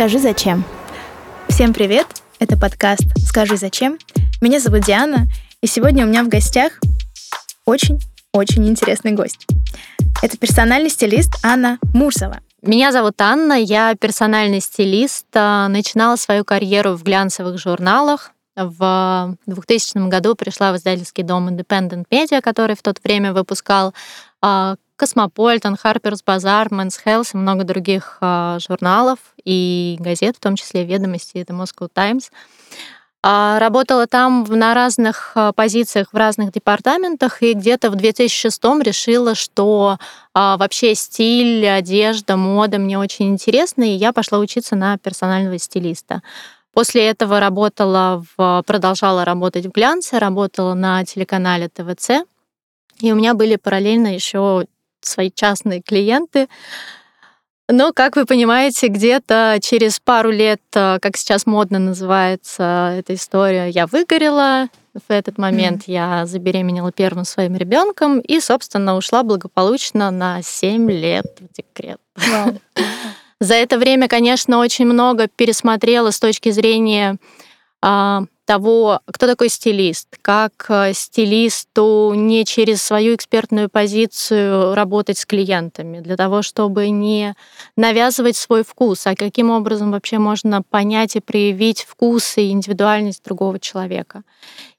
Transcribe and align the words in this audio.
Скажи 0.00 0.18
зачем. 0.18 0.64
Всем 1.50 1.74
привет! 1.74 2.06
Это 2.38 2.58
подкаст 2.58 3.02
«Скажи 3.18 3.58
зачем». 3.58 3.98
Меня 4.40 4.58
зовут 4.58 4.80
Диана, 4.86 5.26
и 5.60 5.66
сегодня 5.66 6.06
у 6.06 6.08
меня 6.08 6.24
в 6.24 6.28
гостях 6.28 6.80
очень-очень 7.66 8.66
интересный 8.66 9.12
гость. 9.12 9.46
Это 10.22 10.38
персональный 10.38 10.88
стилист 10.88 11.34
Анна 11.42 11.78
Мурзова. 11.92 12.40
Меня 12.62 12.92
зовут 12.92 13.20
Анна, 13.20 13.52
я 13.52 13.94
персональный 13.94 14.62
стилист. 14.62 15.26
А, 15.34 15.68
начинала 15.68 16.16
свою 16.16 16.46
карьеру 16.46 16.94
в 16.94 17.02
глянцевых 17.02 17.58
журналах. 17.58 18.30
В 18.56 19.36
2000 19.44 20.08
году 20.08 20.34
пришла 20.34 20.72
в 20.72 20.76
издательский 20.76 21.24
дом 21.24 21.50
Independent 21.50 22.06
Media, 22.10 22.40
который 22.40 22.74
в 22.74 22.80
то 22.80 22.94
время 23.04 23.34
выпускал 23.34 23.92
а, 24.40 24.76
Cosmopolitan, 25.00 25.78
Harper's 25.82 26.18
Bazaar, 26.22 26.68
Men's 26.68 27.00
Health 27.06 27.30
и 27.32 27.36
много 27.38 27.64
других 27.64 28.18
а, 28.20 28.58
журналов 28.58 29.18
и 29.46 29.96
газет, 29.98 30.36
в 30.36 30.40
том 30.40 30.56
числе 30.56 30.84
«Ведомости» 30.84 31.38
и 31.38 31.42
The 31.42 31.58
Moscow 31.58 31.88
Times. 31.90 32.30
А, 33.22 33.58
работала 33.58 34.06
там 34.06 34.44
на 34.44 34.74
разных 34.74 35.32
а, 35.36 35.54
позициях, 35.54 36.08
в 36.12 36.16
разных 36.18 36.52
департаментах, 36.52 37.42
и 37.42 37.54
где-то 37.54 37.90
в 37.90 37.94
2006 37.94 38.62
решила, 38.82 39.34
что 39.34 39.96
вообще 40.34 40.94
стиль, 40.94 41.66
одежда, 41.66 42.36
мода 42.36 42.76
мне 42.76 42.98
очень 42.98 43.30
интересны, 43.30 43.94
и 43.94 43.96
я 43.96 44.12
пошла 44.12 44.38
учиться 44.38 44.76
на 44.76 44.98
персонального 44.98 45.56
стилиста. 45.56 46.22
После 46.74 47.06
этого 47.06 47.40
работала 47.40 48.22
в, 48.36 48.62
продолжала 48.66 49.24
работать 49.24 49.64
в 49.64 49.70
глянце, 49.70 50.18
работала 50.18 50.74
на 50.74 51.02
телеканале 51.06 51.70
ТВЦ, 51.70 52.26
и 53.00 53.10
у 53.12 53.14
меня 53.14 53.32
были 53.32 53.56
параллельно 53.56 54.08
еще 54.08 54.66
свои 55.04 55.30
частные 55.30 55.82
клиенты. 55.82 56.48
Но, 57.68 57.92
как 57.92 58.16
вы 58.16 58.24
понимаете, 58.26 58.88
где-то 58.88 59.58
через 59.62 60.00
пару 60.00 60.30
лет, 60.30 60.60
э, 60.74 60.98
как 61.00 61.16
сейчас 61.16 61.46
модно 61.46 61.78
называется 61.78 62.96
эта 62.98 63.14
история, 63.14 63.68
я 63.68 63.86
выгорела. 63.86 64.68
В 64.92 65.12
этот 65.12 65.38
момент 65.38 65.82
mm. 65.82 65.92
я 65.92 66.26
забеременела 66.26 66.90
первым 66.90 67.24
своим 67.24 67.56
ребенком 67.56 68.18
и, 68.18 68.40
собственно, 68.40 68.96
ушла 68.96 69.22
благополучно 69.22 70.10
на 70.10 70.42
7 70.42 70.90
лет 70.90 71.26
в 71.38 71.54
декрет. 71.54 72.00
Wow. 72.16 72.60
За 73.40 73.54
это 73.54 73.78
время, 73.78 74.08
конечно, 74.08 74.58
очень 74.58 74.84
много 74.84 75.28
пересмотрела 75.28 76.10
с 76.10 76.18
точки 76.18 76.50
зрения 76.50 77.18
а, 77.80 78.24
того, 78.50 78.98
кто 79.06 79.28
такой 79.28 79.48
стилист, 79.48 80.08
как 80.22 80.66
э, 80.70 80.92
стилисту 80.92 82.14
не 82.16 82.44
через 82.44 82.82
свою 82.82 83.14
экспертную 83.14 83.68
позицию 83.68 84.74
работать 84.74 85.18
с 85.18 85.24
клиентами, 85.24 86.00
для 86.00 86.16
того, 86.16 86.42
чтобы 86.42 86.90
не 86.90 87.36
навязывать 87.76 88.36
свой 88.36 88.64
вкус, 88.64 89.06
а 89.06 89.14
каким 89.14 89.52
образом 89.52 89.92
вообще 89.92 90.18
можно 90.18 90.62
понять 90.62 91.14
и 91.14 91.20
проявить 91.20 91.86
вкус 91.88 92.38
и 92.38 92.50
индивидуальность 92.50 93.22
другого 93.24 93.60
человека. 93.60 94.22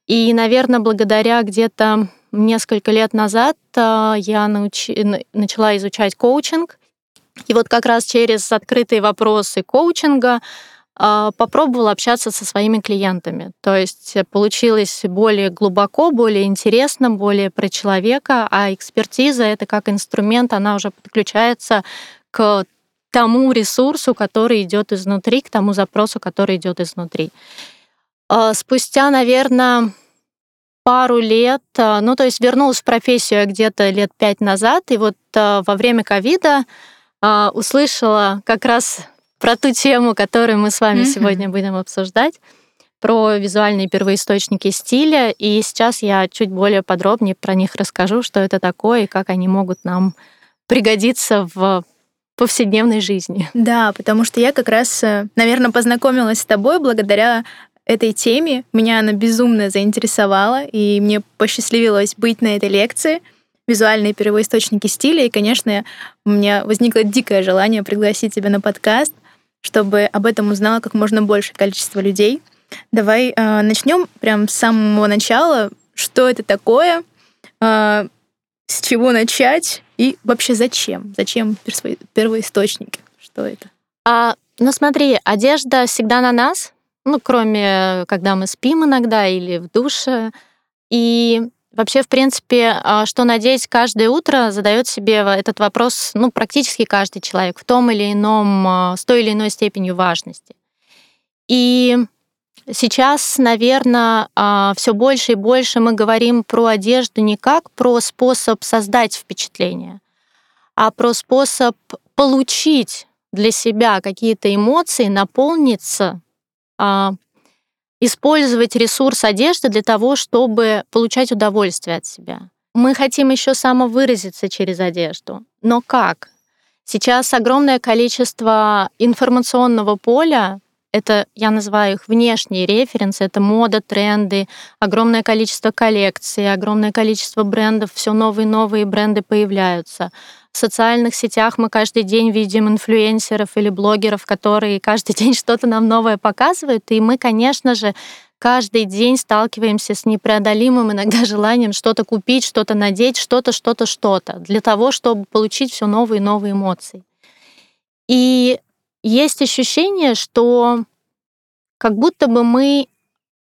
И, 0.06 0.34
наверное, 0.34 0.82
благодаря 0.82 1.42
где-то 1.42 2.10
несколько 2.34 2.92
лет 2.92 3.14
назад 3.14 3.56
э, 3.78 4.16
я 4.18 4.50
научи... 4.50 5.22
начала 5.32 5.78
изучать 5.78 6.16
коучинг. 6.16 6.78
И 7.48 7.54
вот 7.54 7.70
как 7.70 7.86
раз 7.86 8.04
через 8.04 8.52
открытые 8.52 9.00
вопросы 9.00 9.64
коучинга 9.64 10.42
попробовала 10.96 11.92
общаться 11.92 12.32
со 12.32 12.46
своими 12.46 12.80
клиентами. 12.80 13.52
То 13.62 13.76
есть 13.76 14.16
получилось 14.30 15.02
более 15.06 15.50
глубоко, 15.50 16.12
более 16.12 16.44
интересно, 16.44 17.10
более 17.10 17.50
про 17.50 17.70
человека, 17.70 18.48
а 18.52 18.74
экспертиза 18.74 19.44
это 19.44 19.66
как 19.66 19.90
инструмент, 19.90 20.54
она 20.54 20.76
уже 20.76 20.92
подключается 20.92 21.84
к 22.30 22.66
тому 23.12 23.52
ресурсу, 23.52 24.14
который 24.14 24.64
идет 24.64 24.92
изнутри, 24.92 25.42
к 25.42 25.50
тому 25.50 25.74
запросу, 25.74 26.20
который 26.20 26.56
идет 26.56 26.80
изнутри. 26.80 27.30
А, 28.30 28.54
спустя, 28.54 29.10
наверное, 29.10 29.94
пару 30.84 31.20
лет, 31.20 31.62
а, 31.78 32.02
ну 32.02 32.16
то 32.16 32.24
есть 32.26 32.40
вернулась 32.40 32.82
в 32.82 32.84
профессию 32.84 33.48
где-то 33.48 33.90
лет 33.90 34.12
пять 34.18 34.42
назад, 34.42 34.84
и 34.92 34.98
вот 34.98 35.16
во 35.34 35.76
время 35.76 36.04
ковида 36.04 36.66
услышала 37.54 38.42
как 38.46 38.66
раз 38.66 39.02
про 39.42 39.58
ту 39.58 39.74
тему, 39.74 40.16
которую 40.16 40.60
мы 40.60 40.72
с 40.72 40.80
вами 40.80 41.02
mm-hmm. 41.02 41.14
сегодня 41.14 41.50
будем 41.50 41.76
обсуждать, 41.76 42.36
про 43.02 43.38
визуальные 43.38 43.90
первоисточники 43.90 44.70
стиля. 44.70 45.32
И 45.32 45.62
сейчас 45.64 46.04
я 46.04 46.28
чуть 46.30 46.52
более 46.52 46.84
подробнее 46.84 47.34
про 47.34 47.56
них 47.56 47.76
расскажу, 47.76 48.22
что 48.22 48.40
это 48.40 48.60
такое 48.60 49.04
и 49.04 49.08
как 49.08 49.30
они 49.32 49.48
могут 49.48 49.80
нам 49.84 50.14
пригодиться 50.68 51.50
в 51.54 51.84
повседневной 52.38 53.02
жизни. 53.02 53.50
Да, 53.56 53.92
потому 53.94 54.24
что 54.24 54.40
я 54.40 54.52
как 54.52 54.70
раз, 54.70 55.04
э, 55.04 55.28
наверное, 55.36 55.72
познакомилась 55.72 56.42
с 56.42 56.46
тобой 56.46 56.80
благодаря 56.80 57.44
этой 57.86 58.14
теме. 58.14 58.64
Меня 58.72 59.00
она 59.00 59.12
безумно 59.12 59.72
заинтересовала, 59.72 60.64
и 60.64 61.02
мне 61.02 61.22
посчастливилось 61.38 62.14
быть 62.16 62.42
на 62.42 62.56
этой 62.56 62.70
лекции 62.70 63.22
визуальные 63.68 64.14
первоисточники 64.14 64.88
стиля. 64.88 65.26
И, 65.26 65.30
конечно, 65.30 65.84
у 66.26 66.30
меня 66.30 66.64
возникло 66.66 67.04
дикое 67.04 67.42
желание 67.42 67.84
пригласить 67.84 68.36
тебя 68.36 68.50
на 68.50 68.62
подкаст, 68.62 69.14
чтобы 69.62 70.04
об 70.06 70.26
этом 70.26 70.52
узнало 70.52 70.80
как 70.80 70.94
можно 70.94 71.22
большее 71.22 71.56
количество 71.56 72.00
людей. 72.00 72.42
Давай 72.92 73.34
э, 73.36 73.62
начнем 73.62 74.08
прям 74.20 74.48
с 74.48 74.54
самого 74.54 75.08
начала. 75.08 75.70
Что 75.94 76.30
это 76.30 76.44
такое? 76.44 77.04
Э, 77.62 78.08
с 78.68 78.82
чего 78.82 79.12
начать? 79.12 79.84
И 79.98 80.18
вообще 80.24 80.56
зачем? 80.56 81.14
Зачем 81.16 81.58
первоисточники? 82.14 83.00
Что 83.20 83.46
это? 83.46 83.70
А, 84.06 84.36
ну 84.60 84.72
смотри, 84.72 85.20
одежда 85.24 85.86
всегда 85.86 86.22
на 86.22 86.32
нас, 86.32 86.74
ну 87.06 87.20
кроме 87.22 88.06
когда 88.08 88.36
мы 88.36 88.48
спим 88.48 88.86
иногда 88.86 89.28
или 89.28 89.58
в 89.58 89.70
душе. 89.70 90.32
И 90.90 91.50
Вообще, 91.74 92.02
в 92.02 92.10
принципе, 92.10 92.76
а, 92.84 93.06
что 93.06 93.24
надеть 93.24 93.68
каждое 93.68 94.10
утро, 94.10 94.52
задает 94.52 94.88
себе 94.88 95.16
этот 95.16 95.60
вопрос, 95.60 96.12
ну, 96.14 96.30
практически 96.30 96.84
каждый 96.84 97.22
человек 97.22 97.60
в 97.60 97.64
том 97.64 97.90
или 97.92 98.12
ином, 98.12 98.68
а, 98.68 98.98
с 98.98 99.06
той 99.06 99.22
или 99.22 99.32
иной 99.32 99.50
степенью 99.50 99.96
важности. 99.96 100.56
И 101.48 101.98
сейчас, 102.70 103.38
наверное, 103.38 104.28
а, 104.36 104.74
все 104.76 104.94
больше 104.94 105.32
и 105.32 105.36
больше 105.36 105.80
мы 105.80 105.94
говорим 105.94 106.44
про 106.44 106.66
одежду 106.66 107.22
не 107.22 107.38
как 107.38 107.72
про 107.72 108.02
способ 108.02 108.64
создать 108.66 109.16
впечатление, 109.16 110.02
а 110.76 110.92
про 110.92 111.14
способ 111.14 111.78
получить 112.16 113.08
для 113.32 113.52
себя 113.52 114.02
какие-то 114.02 114.54
эмоции, 114.54 115.08
наполниться 115.08 116.20
использовать 118.02 118.76
ресурс 118.76 119.24
одежды 119.24 119.70
для 119.70 119.84
того, 119.84 120.18
чтобы 120.18 120.84
получать 120.90 121.32
удовольствие 121.32 121.98
от 121.98 122.06
себя. 122.06 122.50
Мы 122.74 122.94
хотим 122.96 123.30
еще 123.30 123.54
самовыразиться 123.54 124.50
через 124.50 124.80
одежду. 124.80 125.44
Но 125.62 125.82
как? 125.86 126.30
Сейчас 126.84 127.34
огромное 127.34 127.80
количество 127.80 128.90
информационного 128.98 129.96
поля, 129.96 130.60
это 130.92 131.28
я 131.36 131.52
называю 131.52 131.96
их 131.96 132.08
внешние 132.08 132.66
референсы, 132.66 133.24
это 133.24 133.40
мода, 133.40 133.82
тренды, 133.82 134.48
огромное 134.80 135.24
количество 135.24 135.72
коллекций, 135.72 136.52
огромное 136.52 136.92
количество 136.92 137.44
брендов, 137.44 137.92
все 137.94 138.14
новые 138.14 138.46
новые 138.46 138.86
бренды 138.86 139.22
появляются. 139.22 140.12
В 140.52 140.58
социальных 140.58 141.16
сетях 141.16 141.58
мы 141.58 141.70
каждый 141.70 142.04
день 142.04 142.32
видим 142.32 142.68
инфлюенсеров 142.68 143.56
или 143.56 143.70
блогеров, 143.70 144.26
которые 144.26 144.80
каждый 144.80 145.14
день 145.18 145.34
что-то 145.34 145.68
нам 145.68 145.88
новое 145.88 146.18
показывают, 146.18 146.84
и 146.90 147.00
мы, 147.00 147.18
конечно 147.18 147.74
же, 147.74 147.94
каждый 148.38 148.86
день 148.86 149.18
сталкиваемся 149.18 149.96
с 149.96 150.06
непреодолимым 150.06 150.92
иногда 150.92 151.24
желанием 151.26 151.72
что-то 151.72 152.04
купить, 152.04 152.44
что-то 152.44 152.74
надеть, 152.74 153.18
что-то, 153.18 153.54
что-то, 153.54 153.86
что-то, 153.86 154.40
для 154.40 154.60
того, 154.60 154.92
чтобы 154.92 155.26
получить 155.32 155.72
все 155.72 155.88
новые 155.88 156.18
и 156.18 156.24
новые 156.24 156.52
эмоции. 156.52 157.04
И 158.10 158.60
есть 159.04 159.42
ощущение, 159.42 160.16
что 160.16 160.86
как 161.78 161.96
будто 161.96 162.28
бы 162.28 162.44
мы 162.44 162.88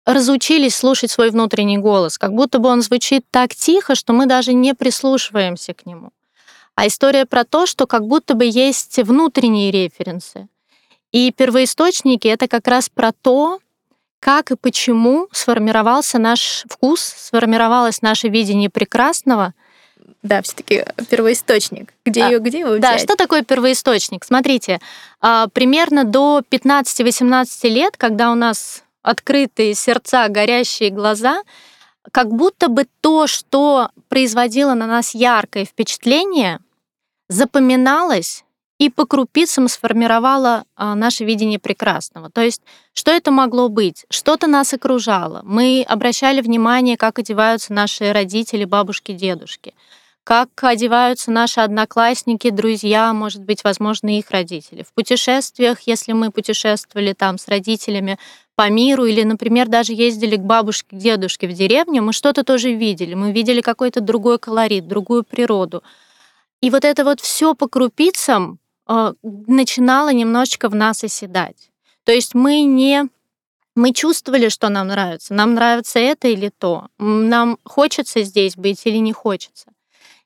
разучились 0.04 0.74
слушать 0.74 1.10
свой 1.10 1.30
внутренний 1.30 1.78
голос, 1.78 2.18
как 2.18 2.34
будто 2.34 2.58
бы 2.58 2.68
он 2.68 2.82
звучит 2.82 3.24
так 3.30 3.54
тихо, 3.54 3.94
что 3.94 4.12
мы 4.12 4.26
даже 4.26 4.52
не 4.52 4.74
прислушиваемся 4.74 5.72
к 5.72 5.86
нему 5.86 6.10
а 6.74 6.86
история 6.86 7.24
про 7.24 7.44
то, 7.44 7.66
что 7.66 7.86
как 7.86 8.06
будто 8.06 8.34
бы 8.34 8.44
есть 8.44 8.98
внутренние 8.98 9.70
референсы. 9.70 10.48
И 11.12 11.30
первоисточники— 11.30 12.26
это 12.28 12.48
как 12.48 12.66
раз 12.66 12.88
про 12.88 13.12
то, 13.12 13.60
как 14.18 14.50
и 14.50 14.56
почему 14.56 15.28
сформировался 15.32 16.18
наш 16.18 16.64
вкус, 16.68 17.00
сформировалось 17.00 18.02
наше 18.02 18.28
видение 18.28 18.70
прекрасного. 18.70 19.54
Да, 20.22 20.40
все-таки 20.42 20.84
первоисточник. 21.10 21.92
Где 22.04 22.24
а, 22.24 22.28
ее, 22.28 22.38
где 22.38 22.60
его 22.60 22.70
взять? 22.70 22.80
Да, 22.80 22.98
что 22.98 23.14
такое 23.16 23.42
первоисточник? 23.42 24.24
Смотрите, 24.24 24.80
а, 25.20 25.48
примерно 25.48 26.04
до 26.04 26.42
15-18 26.50 27.68
лет, 27.68 27.96
когда 27.96 28.32
у 28.32 28.34
нас 28.34 28.84
открытые 29.02 29.74
сердца, 29.74 30.28
горящие 30.28 30.90
глаза, 30.90 31.42
как 32.10 32.28
будто 32.28 32.68
бы 32.68 32.86
то, 33.00 33.26
что 33.26 33.90
производило 34.08 34.74
на 34.74 34.86
нас 34.86 35.14
яркое 35.14 35.64
впечатление, 35.64 36.60
запоминалось 37.28 38.43
и 38.78 38.90
по 38.90 39.06
крупицам 39.06 39.68
сформировала 39.68 40.64
а, 40.76 40.94
наше 40.94 41.24
видение 41.24 41.58
прекрасного. 41.58 42.30
То 42.30 42.42
есть, 42.42 42.60
что 42.92 43.12
это 43.12 43.30
могло 43.30 43.68
быть? 43.68 44.04
Что-то 44.10 44.46
нас 44.46 44.74
окружало. 44.74 45.42
Мы 45.44 45.84
обращали 45.88 46.40
внимание, 46.40 46.96
как 46.96 47.18
одеваются 47.18 47.72
наши 47.72 48.12
родители, 48.12 48.64
бабушки, 48.64 49.12
дедушки, 49.12 49.74
как 50.24 50.48
одеваются 50.64 51.30
наши 51.30 51.60
одноклассники, 51.60 52.50
друзья, 52.50 53.12
может 53.12 53.42
быть, 53.44 53.62
возможно, 53.62 54.18
их 54.18 54.30
родители. 54.30 54.82
В 54.82 54.92
путешествиях, 54.92 55.82
если 55.82 56.12
мы 56.12 56.30
путешествовали 56.30 57.12
там 57.12 57.38
с 57.38 57.46
родителями 57.46 58.18
по 58.56 58.70
миру 58.70 59.04
или, 59.04 59.22
например, 59.22 59.68
даже 59.68 59.92
ездили 59.92 60.36
к 60.36 60.40
бабушке, 60.40 60.96
к 60.96 60.98
дедушке 60.98 61.46
в 61.46 61.52
деревню, 61.52 62.02
мы 62.02 62.12
что-то 62.12 62.42
тоже 62.42 62.72
видели. 62.72 63.14
Мы 63.14 63.32
видели 63.32 63.60
какой-то 63.60 64.00
другой 64.00 64.38
колорит, 64.38 64.88
другую 64.88 65.24
природу. 65.24 65.82
И 66.62 66.70
вот 66.70 66.84
это 66.84 67.04
вот 67.04 67.20
все 67.20 67.54
по 67.54 67.68
крупицам 67.68 68.58
начинало 69.22 70.12
немножечко 70.12 70.68
в 70.68 70.74
нас 70.74 71.04
оседать. 71.04 71.70
То 72.04 72.12
есть 72.12 72.34
мы 72.34 72.62
не 72.62 73.08
мы 73.74 73.92
чувствовали, 73.92 74.48
что 74.48 74.68
нам 74.68 74.88
нравится. 74.88 75.34
Нам 75.34 75.54
нравится 75.54 75.98
это 75.98 76.28
или 76.28 76.50
то. 76.56 76.86
Нам 76.98 77.58
хочется 77.64 78.22
здесь 78.22 78.56
быть 78.56 78.86
или 78.86 78.98
не 78.98 79.12
хочется. 79.12 79.66